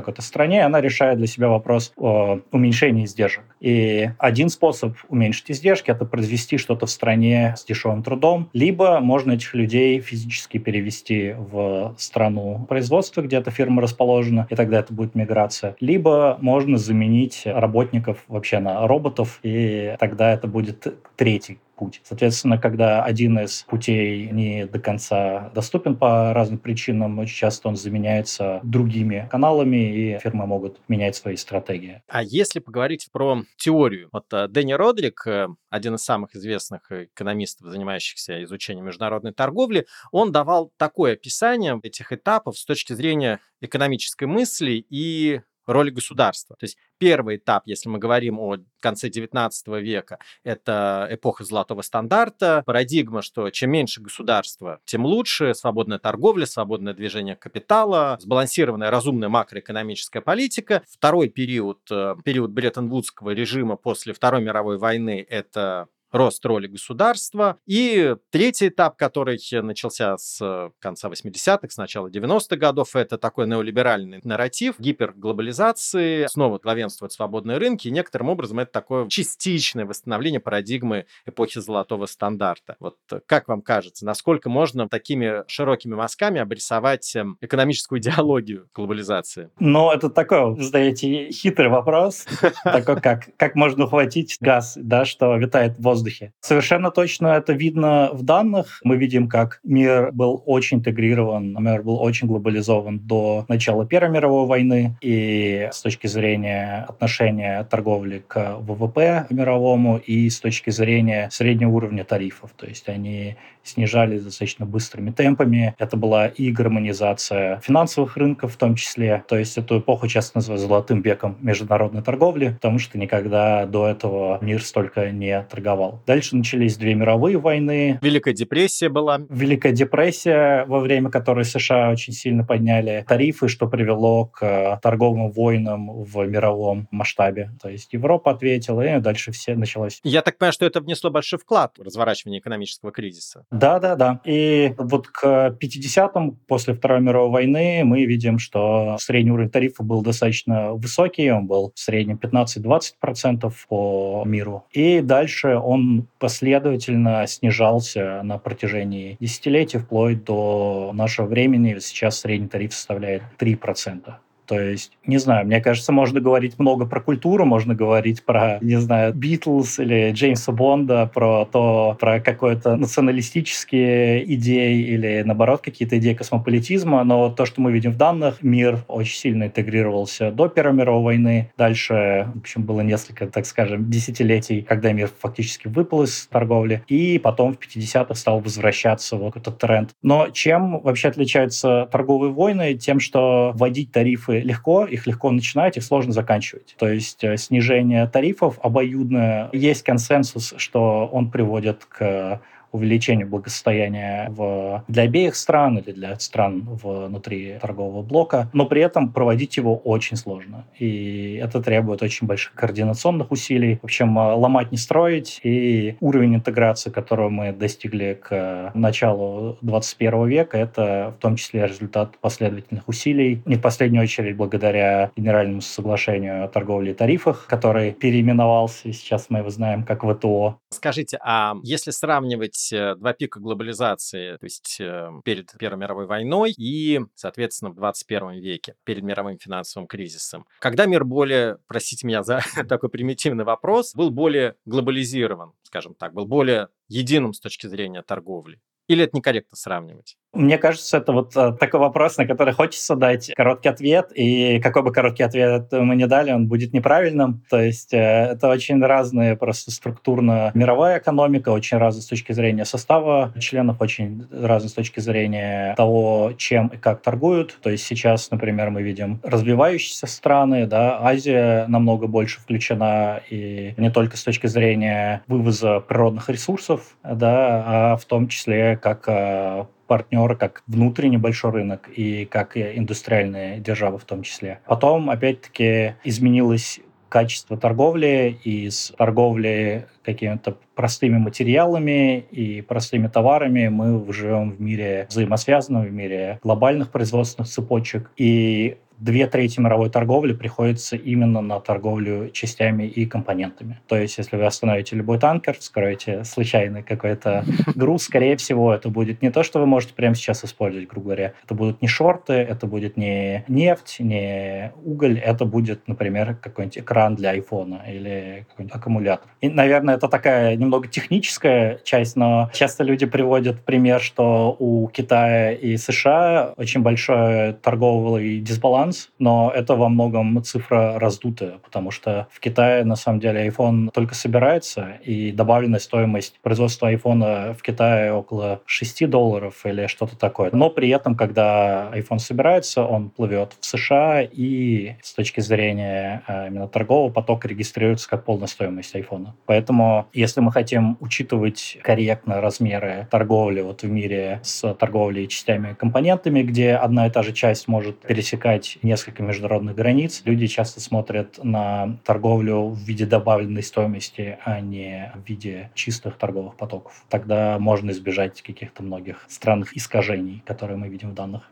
какой-то 0.00 0.22
стране, 0.22 0.64
она 0.64 0.80
решает 0.80 1.18
для 1.18 1.26
себя 1.26 1.48
вопрос 1.48 1.92
о 1.96 2.40
уменьшении 2.52 3.04
издержек. 3.04 3.44
И 3.60 4.10
один 4.18 4.48
способ 4.48 4.96
уменьшить 5.08 5.50
издержки— 5.50 5.90
это 5.92 6.04
произвести 6.04 6.58
что-то 6.58 6.86
в 6.86 6.90
стране 6.90 7.54
с 7.56 7.64
дешевым 7.64 8.02
трудом, 8.02 8.50
либо 8.52 9.00
можно 9.00 9.32
этих 9.32 9.54
людей 9.54 10.00
физически 10.00 10.58
перевести 10.58 11.34
в 11.36 11.94
страну 11.98 12.66
производства, 12.68 13.22
где 13.22 13.36
эта 13.36 13.50
фирма 13.50 13.82
расположена, 13.82 14.46
и 14.50 14.54
тогда 14.54 14.80
это 14.80 14.92
будет 14.92 15.14
миграция. 15.14 15.76
Либо 15.80 16.38
можно 16.40 16.76
заменить 16.78 17.42
работников 17.44 18.24
вообще 18.28 18.58
на 18.58 18.86
роботов, 18.86 19.38
и 19.42 19.96
тогда 19.98 20.32
это 20.32 20.46
будет 20.46 20.86
третий 21.16 21.58
путь. 21.74 22.00
Соответственно, 22.04 22.58
когда 22.58 23.04
один 23.04 23.38
из 23.38 23.62
путей 23.62 24.30
не 24.30 24.66
до 24.66 24.78
конца 24.78 25.50
доступен 25.54 25.96
по 25.96 26.32
разным 26.32 26.58
причинам, 26.58 27.18
очень 27.18 27.36
часто 27.36 27.68
он 27.68 27.76
заменяется 27.76 28.60
другими 28.62 29.28
каналами, 29.30 29.76
и 29.76 30.18
фирмы 30.18 30.46
могут 30.46 30.78
менять 30.88 31.16
свои 31.16 31.36
стратегии. 31.36 32.02
А 32.08 32.22
если 32.22 32.60
поговорить 32.60 33.08
про 33.12 33.42
теорию, 33.56 34.08
вот 34.12 34.32
э, 34.32 34.48
Дэнни 34.48 34.72
Родрик, 34.72 35.26
э, 35.26 35.48
один 35.70 35.94
из 35.94 36.04
самых 36.04 36.34
известных 36.36 36.90
экономистов, 36.90 37.68
занимающихся 37.68 38.42
изучением 38.44 38.86
международной 38.86 39.32
торговли, 39.32 39.86
он 40.12 40.32
давал 40.32 40.72
такое 40.76 41.14
описание 41.14 41.78
этих 41.82 42.12
этапов 42.12 42.58
с 42.58 42.64
точки 42.64 42.92
зрения 42.92 43.40
экономической 43.60 44.26
мысли 44.26 44.84
и 44.88 45.40
роли 45.66 45.90
государства. 45.90 46.56
То 46.58 46.64
есть 46.64 46.76
первый 46.98 47.36
этап, 47.36 47.62
если 47.66 47.88
мы 47.88 47.98
говорим 47.98 48.38
о 48.38 48.58
конце 48.80 49.08
19 49.08 49.66
века, 49.82 50.18
это 50.42 51.06
эпоха 51.10 51.44
золотого 51.44 51.82
стандарта, 51.82 52.62
парадигма, 52.66 53.22
что 53.22 53.50
чем 53.50 53.70
меньше 53.70 54.00
государства, 54.00 54.80
тем 54.84 55.04
лучше, 55.04 55.54
свободная 55.54 55.98
торговля, 55.98 56.46
свободное 56.46 56.94
движение 56.94 57.36
капитала, 57.36 58.18
сбалансированная 58.20 58.90
разумная 58.90 59.28
макроэкономическая 59.28 60.22
политика. 60.22 60.82
Второй 60.88 61.28
период, 61.28 61.80
э, 61.90 62.16
период 62.24 62.50
Бреттон-Вудского 62.50 63.30
режима 63.30 63.76
после 63.76 64.12
Второй 64.12 64.42
мировой 64.42 64.78
войны, 64.78 65.24
это 65.28 65.88
рост 66.14 66.44
роли 66.46 66.66
государства. 66.66 67.58
И 67.66 68.16
третий 68.30 68.68
этап, 68.68 68.96
который 68.96 69.38
начался 69.62 70.16
с 70.16 70.70
конца 70.78 71.08
80-х, 71.08 71.68
с 71.68 71.76
начала 71.76 72.08
90-х 72.08 72.56
годов, 72.56 72.96
это 72.96 73.18
такой 73.18 73.46
неолиберальный 73.46 74.20
нарратив 74.24 74.78
гиперглобализации, 74.78 76.26
снова 76.26 76.58
главенствуют 76.58 77.12
свободные 77.12 77.58
рынки, 77.58 77.88
и 77.88 77.90
некоторым 77.90 78.28
образом 78.28 78.60
это 78.60 78.72
такое 78.72 79.08
частичное 79.08 79.84
восстановление 79.84 80.40
парадигмы 80.40 81.06
эпохи 81.26 81.60
золотого 81.60 82.06
стандарта. 82.06 82.76
Вот 82.80 82.96
как 83.26 83.48
вам 83.48 83.60
кажется, 83.60 84.06
насколько 84.06 84.48
можно 84.48 84.88
такими 84.88 85.44
широкими 85.48 85.94
мазками 85.94 86.40
обрисовать 86.40 87.14
эм, 87.16 87.36
экономическую 87.40 88.00
идеологию 88.00 88.68
глобализации? 88.74 89.50
Ну, 89.58 89.90
это 89.90 90.08
такой, 90.10 90.54
вы 90.54 90.62
задаете 90.62 91.30
хитрый 91.30 91.68
вопрос, 91.68 92.26
такой, 92.64 93.00
как, 93.00 93.36
как 93.36 93.54
можно 93.54 93.84
ухватить 93.84 94.36
газ, 94.40 94.74
да, 94.76 95.04
что 95.04 95.36
витает 95.36 95.76
в 95.78 95.82
воздухе 95.82 96.03
воздухе. 96.04 96.32
Совершенно 96.40 96.90
точно 96.90 97.28
это 97.28 97.52
видно 97.52 98.10
в 98.12 98.22
данных. 98.22 98.80
Мы 98.84 98.96
видим, 98.96 99.28
как 99.28 99.60
мир 99.64 100.12
был 100.12 100.42
очень 100.46 100.78
интегрирован, 100.78 101.56
мир 101.58 101.82
был 101.82 102.00
очень 102.00 102.28
глобализован 102.28 102.98
до 103.00 103.44
начала 103.48 103.86
Первой 103.86 104.10
мировой 104.10 104.46
войны. 104.46 104.96
И 105.00 105.68
с 105.72 105.80
точки 105.82 106.06
зрения 106.06 106.84
отношения 106.88 107.64
торговли 107.64 108.22
к 108.26 108.58
ВВП 108.60 109.26
мировому 109.30 109.96
и 109.96 110.28
с 110.28 110.40
точки 110.40 110.70
зрения 110.70 111.28
среднего 111.30 111.70
уровня 111.70 112.04
тарифов. 112.04 112.50
То 112.56 112.66
есть 112.66 112.88
они 112.88 113.36
снижались 113.62 114.22
достаточно 114.22 114.66
быстрыми 114.66 115.10
темпами. 115.10 115.74
Это 115.78 115.96
была 115.96 116.26
и 116.26 116.52
гармонизация 116.52 117.60
финансовых 117.60 118.16
рынков 118.16 118.52
в 118.52 118.56
том 118.56 118.74
числе. 118.74 119.24
То 119.26 119.38
есть 119.38 119.56
эту 119.58 119.78
эпоху 119.78 120.06
часто 120.08 120.38
называют 120.38 120.60
золотым 120.60 121.00
веком 121.00 121.36
международной 121.40 122.02
торговли, 122.02 122.50
потому 122.50 122.78
что 122.78 122.98
никогда 122.98 123.66
до 123.66 123.86
этого 123.86 124.38
мир 124.42 124.62
столько 124.62 125.10
не 125.10 125.42
торговал. 125.42 125.93
Дальше 126.06 126.36
начались 126.36 126.76
две 126.76 126.94
мировые 126.94 127.38
войны. 127.38 127.98
Великая 128.02 128.34
депрессия 128.34 128.88
была. 128.88 129.20
Великая 129.28 129.72
депрессия, 129.72 130.64
во 130.66 130.80
время 130.80 131.10
которой 131.10 131.44
США 131.44 131.90
очень 131.90 132.12
сильно 132.12 132.44
подняли 132.44 133.04
тарифы, 133.06 133.48
что 133.48 133.66
привело 133.66 134.26
к 134.26 134.78
торговым 134.82 135.30
войнам 135.30 136.02
в 136.02 136.26
мировом 136.26 136.88
масштабе. 136.90 137.50
То 137.60 137.68
есть 137.68 137.92
Европа 137.92 138.32
ответила, 138.32 138.80
и 138.82 139.00
дальше 139.00 139.32
все 139.32 139.54
началось. 139.54 140.00
Я 140.04 140.22
так 140.22 140.38
понимаю, 140.38 140.52
что 140.52 140.66
это 140.66 140.80
внесло 140.80 141.10
большой 141.10 141.38
вклад 141.38 141.78
в 141.78 141.82
разворачивание 141.82 142.40
экономического 142.40 142.92
кризиса. 142.92 143.44
Да, 143.50 143.78
да, 143.78 143.96
да. 143.96 144.20
И 144.24 144.74
вот 144.78 145.08
к 145.08 145.56
50-м, 145.60 146.38
после 146.46 146.74
Второй 146.74 147.00
мировой 147.00 147.30
войны, 147.30 147.82
мы 147.84 148.04
видим, 148.04 148.38
что 148.38 148.96
средний 148.98 149.32
уровень 149.32 149.50
тарифа 149.50 149.82
был 149.82 150.02
достаточно 150.02 150.72
высокий, 150.72 151.30
он 151.30 151.46
был 151.46 151.72
в 151.74 151.80
среднем 151.80 152.18
15-20% 152.22 153.52
по 153.68 154.22
миру. 154.26 154.64
И 154.70 155.00
дальше 155.00 155.56
он 155.56 155.83
последовательно 156.18 157.26
снижался 157.26 158.22
на 158.22 158.38
протяжении 158.38 159.16
десятилетий, 159.20 159.78
вплоть 159.78 160.24
до 160.24 160.92
нашего 160.94 161.26
времени. 161.26 161.78
Сейчас 161.78 162.20
средний 162.20 162.48
тариф 162.48 162.74
составляет 162.74 163.22
3%. 163.38 164.14
То 164.46 164.60
есть, 164.60 164.92
не 165.06 165.18
знаю, 165.18 165.46
мне 165.46 165.60
кажется, 165.60 165.92
можно 165.92 166.20
говорить 166.20 166.58
много 166.58 166.86
про 166.86 167.00
культуру, 167.00 167.44
можно 167.44 167.74
говорить 167.74 168.24
про, 168.24 168.58
не 168.60 168.76
знаю, 168.80 169.14
Битлз 169.14 169.78
или 169.78 170.12
Джеймса 170.12 170.52
Бонда, 170.52 171.10
про 171.12 171.44
то, 171.44 171.96
про 171.98 172.20
какое-то 172.20 172.76
националистические 172.76 174.34
идеи 174.34 174.82
или, 174.82 175.22
наоборот, 175.24 175.60
какие-то 175.62 175.98
идеи 175.98 176.14
космополитизма, 176.14 177.04
но 177.04 177.30
то, 177.30 177.46
что 177.46 177.60
мы 177.60 177.72
видим 177.72 177.92
в 177.92 177.96
данных, 177.96 178.42
мир 178.42 178.84
очень 178.88 179.16
сильно 179.16 179.44
интегрировался 179.44 180.30
до 180.30 180.48
Первой 180.48 180.74
мировой 180.74 181.02
войны. 181.02 181.52
Дальше, 181.56 182.28
в 182.34 182.38
общем, 182.38 182.62
было 182.62 182.80
несколько, 182.80 183.26
так 183.26 183.46
скажем, 183.46 183.90
десятилетий, 183.90 184.62
когда 184.62 184.92
мир 184.92 185.10
фактически 185.18 185.68
выпал 185.68 186.02
из 186.04 186.26
торговли, 186.26 186.82
и 186.88 187.18
потом 187.18 187.54
в 187.54 187.58
50-х 187.58 188.14
стал 188.14 188.40
возвращаться 188.40 189.16
вот 189.16 189.36
этот 189.36 189.58
тренд. 189.58 189.90
Но 190.02 190.28
чем 190.30 190.80
вообще 190.80 191.08
отличаются 191.08 191.88
торговые 191.90 192.32
войны? 192.32 192.74
Тем, 192.74 193.00
что 193.00 193.52
вводить 193.54 193.92
тарифы 193.92 194.33
тарифы 194.34 194.48
легко, 194.48 194.84
их 194.84 195.06
легко 195.06 195.30
начинать, 195.30 195.76
их 195.76 195.84
сложно 195.84 196.12
заканчивать. 196.12 196.74
То 196.78 196.88
есть 196.88 197.22
э, 197.24 197.36
снижение 197.36 198.06
тарифов 198.06 198.58
обоюдное. 198.62 199.48
Есть 199.52 199.82
консенсус, 199.82 200.54
что 200.56 201.08
он 201.12 201.30
приводит 201.30 201.84
к 201.84 202.40
увеличению 202.74 203.28
благосостояния 203.28 204.26
в, 204.30 204.84
для 204.88 205.04
обеих 205.04 205.36
стран 205.36 205.78
или 205.78 205.92
для 205.92 206.18
стран 206.18 206.62
внутри 206.66 207.56
торгового 207.60 208.02
блока, 208.02 208.50
но 208.52 208.66
при 208.66 208.82
этом 208.82 209.12
проводить 209.12 209.56
его 209.56 209.76
очень 209.76 210.16
сложно. 210.16 210.66
И 210.78 211.38
это 211.42 211.62
требует 211.62 212.02
очень 212.02 212.26
больших 212.26 212.54
координационных 212.54 213.30
усилий. 213.30 213.78
В 213.80 213.84
общем, 213.84 214.18
э, 214.18 214.34
ломать 214.34 214.72
не 214.72 214.78
строить. 214.78 215.40
И 215.44 215.96
уровень 216.00 216.34
интеграции, 216.34 216.90
которого 216.90 217.28
мы 217.28 217.52
достигли 217.52 218.18
к 218.20 218.72
началу 218.74 219.56
21 219.62 220.26
века, 220.26 220.58
это 220.58 221.14
в 221.16 221.20
том 221.20 221.36
числе 221.36 221.66
результат 221.66 222.18
последовательных 222.18 222.88
усилий. 222.88 223.42
Не 223.46 223.56
в 223.56 223.60
последнюю 223.60 224.02
очередь 224.02 224.36
благодаря 224.36 225.12
Генеральному 225.16 225.60
соглашению 225.60 226.44
о 226.44 226.48
торговле 226.48 226.90
и 226.90 226.94
тарифах, 226.94 227.46
который 227.46 227.92
переименовался, 227.92 228.92
сейчас 228.92 229.26
мы 229.28 229.38
его 229.38 229.50
знаем 229.50 229.84
как 229.84 230.02
ВТО. 230.02 230.58
Скажите, 230.70 231.18
а 231.22 231.54
если 231.62 231.92
сравнивать 231.92 232.56
есть 232.64 232.72
э, 232.72 232.94
два 232.96 233.12
пика 233.12 233.40
глобализации, 233.40 234.36
то 234.36 234.44
есть 234.44 234.76
э, 234.80 235.10
перед 235.24 235.52
Первой 235.58 235.78
мировой 235.78 236.06
войной 236.06 236.52
и, 236.56 237.00
соответственно, 237.14 237.70
в 237.70 237.74
21 237.74 238.40
веке, 238.40 238.76
перед 238.84 239.02
мировым 239.02 239.38
финансовым 239.38 239.86
кризисом. 239.86 240.46
Когда 240.60 240.86
мир 240.86 241.04
более, 241.04 241.58
простите 241.66 242.06
меня 242.06 242.22
за 242.22 242.40
такой 242.68 242.88
примитивный 242.88 243.44
вопрос, 243.44 243.94
был 243.94 244.10
более 244.10 244.56
глобализирован, 244.64 245.52
скажем 245.62 245.94
так, 245.94 246.14
был 246.14 246.26
более 246.26 246.68
единым 246.88 247.32
с 247.32 247.40
точки 247.40 247.66
зрения 247.66 248.02
торговли? 248.02 248.60
Или 248.88 249.04
это 249.04 249.16
некорректно 249.16 249.56
сравнивать? 249.56 250.16
Мне 250.34 250.58
кажется, 250.58 250.96
это 250.96 251.12
вот 251.12 251.36
э, 251.36 251.52
такой 251.52 251.78
вопрос, 251.78 252.16
на 252.16 252.26
который 252.26 252.52
хочется 252.52 252.96
дать 252.96 253.30
короткий 253.36 253.68
ответ, 253.68 254.10
и 254.14 254.58
какой 254.60 254.82
бы 254.82 254.92
короткий 254.92 255.22
ответ 255.22 255.68
мы 255.70 255.94
не 255.94 256.08
дали, 256.08 256.32
он 256.32 256.48
будет 256.48 256.72
неправильным. 256.72 257.44
То 257.48 257.60
есть 257.60 257.94
э, 257.94 258.32
это 258.32 258.48
очень 258.48 258.82
разные 258.82 259.36
просто 259.36 259.70
структурно 259.70 260.50
мировая 260.54 260.98
экономика, 260.98 261.50
очень 261.50 261.78
разная 261.78 262.02
с 262.02 262.06
точки 262.06 262.32
зрения 262.32 262.64
состава 262.64 263.32
членов, 263.38 263.80
очень 263.80 264.26
разная 264.32 264.70
с 264.70 264.72
точки 264.72 264.98
зрения 264.98 265.74
того, 265.76 266.32
чем 266.36 266.66
и 266.66 266.78
как 266.78 267.00
торгуют. 267.00 267.56
То 267.62 267.70
есть 267.70 267.86
сейчас, 267.86 268.28
например, 268.32 268.70
мы 268.70 268.82
видим 268.82 269.20
развивающиеся 269.22 270.08
страны, 270.08 270.66
да, 270.66 270.98
Азия 271.00 271.66
намного 271.68 272.08
больше 272.08 272.40
включена, 272.40 273.20
и 273.30 273.74
не 273.76 273.90
только 273.90 274.16
с 274.16 274.24
точки 274.24 274.48
зрения 274.48 275.22
вывоза 275.28 275.78
природных 275.78 276.28
ресурсов, 276.28 276.96
да, 277.04 277.64
а 277.66 277.96
в 277.96 278.04
том 278.04 278.26
числе 278.26 278.73
как 278.76 279.04
э, 279.08 279.64
партнеры 279.86 280.36
как 280.36 280.62
внутренний 280.66 281.18
большой 281.18 281.52
рынок 281.52 281.88
и 281.94 282.24
как 282.24 282.56
индустриальные 282.56 283.60
державы 283.60 283.98
в 283.98 284.04
том 284.04 284.22
числе. 284.22 284.60
Потом, 284.66 285.10
опять-таки, 285.10 285.94
изменилось 286.04 286.80
качество 287.14 287.56
торговли 287.56 288.40
из 288.42 288.92
торговли 288.98 289.86
какими-то 290.02 290.58
простыми 290.74 291.18
материалами 291.18 292.18
и 292.18 292.60
простыми 292.60 293.06
товарами 293.06 293.68
мы 293.68 294.12
живем 294.12 294.50
в 294.50 294.60
мире 294.60 295.06
взаимосвязанном, 295.08 295.84
в 295.84 295.92
мире 295.92 296.40
глобальных 296.42 296.90
производственных 296.90 297.48
цепочек. 297.48 298.10
И 298.16 298.78
две 298.98 299.26
трети 299.26 299.60
мировой 299.60 299.90
торговли 299.90 300.32
приходится 300.32 300.96
именно 300.96 301.40
на 301.40 301.60
торговлю 301.60 302.30
частями 302.30 302.84
и 302.84 303.06
компонентами. 303.06 303.80
То 303.86 303.96
есть, 303.96 304.18
если 304.18 304.36
вы 304.36 304.44
остановите 304.44 304.96
любой 304.96 305.18
танкер, 305.18 305.56
вскроете 305.58 306.24
случайный 306.24 306.82
какой-то 306.82 307.44
груз, 307.74 308.04
скорее 308.04 308.36
всего, 308.36 308.72
это 308.72 308.88
будет 308.88 309.22
не 309.22 309.30
то, 309.30 309.42
что 309.42 309.60
вы 309.60 309.66
можете 309.66 309.94
прямо 309.94 310.14
сейчас 310.14 310.44
использовать, 310.44 310.88
грубо 310.88 311.04
говоря. 311.06 311.32
Это 311.44 311.54
будут 311.54 311.82
не 311.82 311.88
шорты, 311.88 312.34
это 312.34 312.66
будет 312.66 312.96
не 312.96 313.44
нефть, 313.48 313.96
не 313.98 314.72
уголь, 314.84 315.18
это 315.18 315.44
будет, 315.44 315.88
например, 315.88 316.36
какой-нибудь 316.40 316.78
экран 316.78 317.16
для 317.16 317.30
айфона 317.30 317.82
или 317.86 318.46
какой-нибудь 318.50 318.76
аккумулятор. 318.76 319.28
И, 319.40 319.48
наверное, 319.48 319.96
это 319.96 320.08
такая 320.08 320.56
немного 320.56 320.88
техническая 320.88 321.78
часть, 321.84 322.16
но 322.16 322.50
часто 322.52 322.84
люди 322.84 323.06
приводят 323.06 323.64
пример, 323.64 324.00
что 324.00 324.56
у 324.58 324.88
Китая 324.88 325.52
и 325.52 325.76
США 325.76 326.54
очень 326.56 326.82
большой 326.82 327.54
торговый 327.54 328.40
дисбаланс, 328.40 328.83
баланс, 328.84 329.10
но 329.18 329.50
это 329.54 329.74
во 329.74 329.88
многом 329.88 330.42
цифра 330.42 330.98
раздутая, 330.98 331.58
потому 331.62 331.90
что 331.90 332.28
в 332.30 332.40
Китае 332.40 332.84
на 332.84 332.96
самом 332.96 333.20
деле 333.20 333.48
iPhone 333.48 333.90
только 333.90 334.14
собирается, 334.14 334.98
и 335.02 335.32
добавленная 335.32 335.80
стоимость 335.80 336.38
производства 336.42 336.92
iPhone 336.92 337.54
в 337.54 337.62
Китае 337.62 338.12
около 338.12 338.60
6 338.66 339.08
долларов 339.08 339.64
или 339.64 339.86
что-то 339.86 340.16
такое. 340.16 340.50
Но 340.52 340.70
при 340.70 340.90
этом, 340.90 341.14
когда 341.14 341.90
iPhone 341.94 342.18
собирается, 342.18 342.84
он 342.84 343.10
плывет 343.10 343.56
в 343.60 343.64
США, 343.64 344.22
и 344.22 344.96
с 345.02 345.14
точки 345.14 345.40
зрения 345.40 346.22
э, 346.26 346.48
именно 346.48 346.68
торгового 346.68 347.10
потока 347.10 347.48
регистрируется 347.48 348.08
как 348.08 348.24
полная 348.24 348.48
стоимость 348.48 348.94
iPhone. 348.94 349.28
Поэтому, 349.46 350.06
если 350.12 350.40
мы 350.40 350.52
хотим 350.52 350.96
учитывать 351.00 351.78
корректно 351.82 352.40
размеры 352.40 353.08
торговли 353.10 353.62
вот 353.62 353.82
в 353.82 353.90
мире 353.90 354.40
с 354.42 354.74
торговлей 354.74 355.26
частями 355.28 355.74
компонентами, 355.74 356.42
где 356.42 356.74
одна 356.74 357.06
и 357.06 357.10
та 357.10 357.22
же 357.22 357.32
часть 357.32 357.68
может 357.68 357.98
пересекать 358.00 358.73
несколько 358.82 359.22
международных 359.22 359.74
границ. 359.74 360.22
Люди 360.24 360.46
часто 360.46 360.80
смотрят 360.80 361.42
на 361.42 361.98
торговлю 362.04 362.68
в 362.68 362.78
виде 362.78 363.06
добавленной 363.06 363.62
стоимости, 363.62 364.38
а 364.44 364.60
не 364.60 365.12
в 365.14 365.28
виде 365.28 365.70
чистых 365.74 366.16
торговых 366.16 366.56
потоков. 366.56 367.04
Тогда 367.08 367.58
можно 367.58 367.90
избежать 367.90 368.42
каких-то 368.42 368.82
многих 368.82 369.24
странных 369.28 369.76
искажений, 369.76 370.42
которые 370.46 370.76
мы 370.76 370.88
видим 370.88 371.10
в 371.10 371.14
данных. 371.14 371.50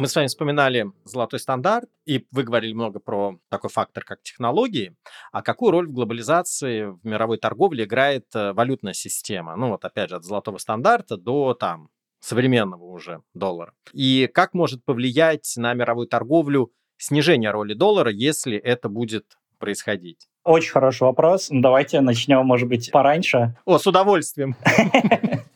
Мы 0.00 0.08
с 0.08 0.16
вами 0.16 0.28
вспоминали 0.28 0.92
золотой 1.04 1.38
стандарт, 1.38 1.90
и 2.06 2.26
вы 2.30 2.44
говорили 2.44 2.72
много 2.72 3.00
про 3.00 3.38
такой 3.50 3.68
фактор, 3.68 4.02
как 4.02 4.22
технологии. 4.22 4.96
А 5.30 5.42
какую 5.42 5.72
роль 5.72 5.88
в 5.88 5.92
глобализации, 5.92 6.84
в 6.84 7.00
мировой 7.04 7.36
торговле 7.36 7.84
играет 7.84 8.24
э, 8.34 8.54
валютная 8.54 8.94
система? 8.94 9.56
Ну 9.56 9.68
вот 9.68 9.84
опять 9.84 10.08
же, 10.08 10.16
от 10.16 10.24
золотого 10.24 10.56
стандарта 10.56 11.18
до 11.18 11.52
там 11.52 11.90
современного 12.20 12.84
уже 12.84 13.22
доллара. 13.34 13.72
И 13.92 14.28
как 14.32 14.54
может 14.54 14.84
повлиять 14.84 15.52
на 15.56 15.74
мировую 15.74 16.06
торговлю 16.06 16.72
снижение 16.96 17.50
роли 17.50 17.74
доллара, 17.74 18.10
если 18.10 18.56
это 18.56 18.88
будет 18.88 19.38
происходить? 19.58 20.28
Очень 20.44 20.72
хороший 20.72 21.02
вопрос. 21.02 21.48
Давайте 21.50 22.00
начнем, 22.00 22.44
может 22.46 22.68
быть, 22.68 22.90
пораньше. 22.90 23.56
О, 23.64 23.78
с 23.78 23.86
удовольствием. 23.86 24.56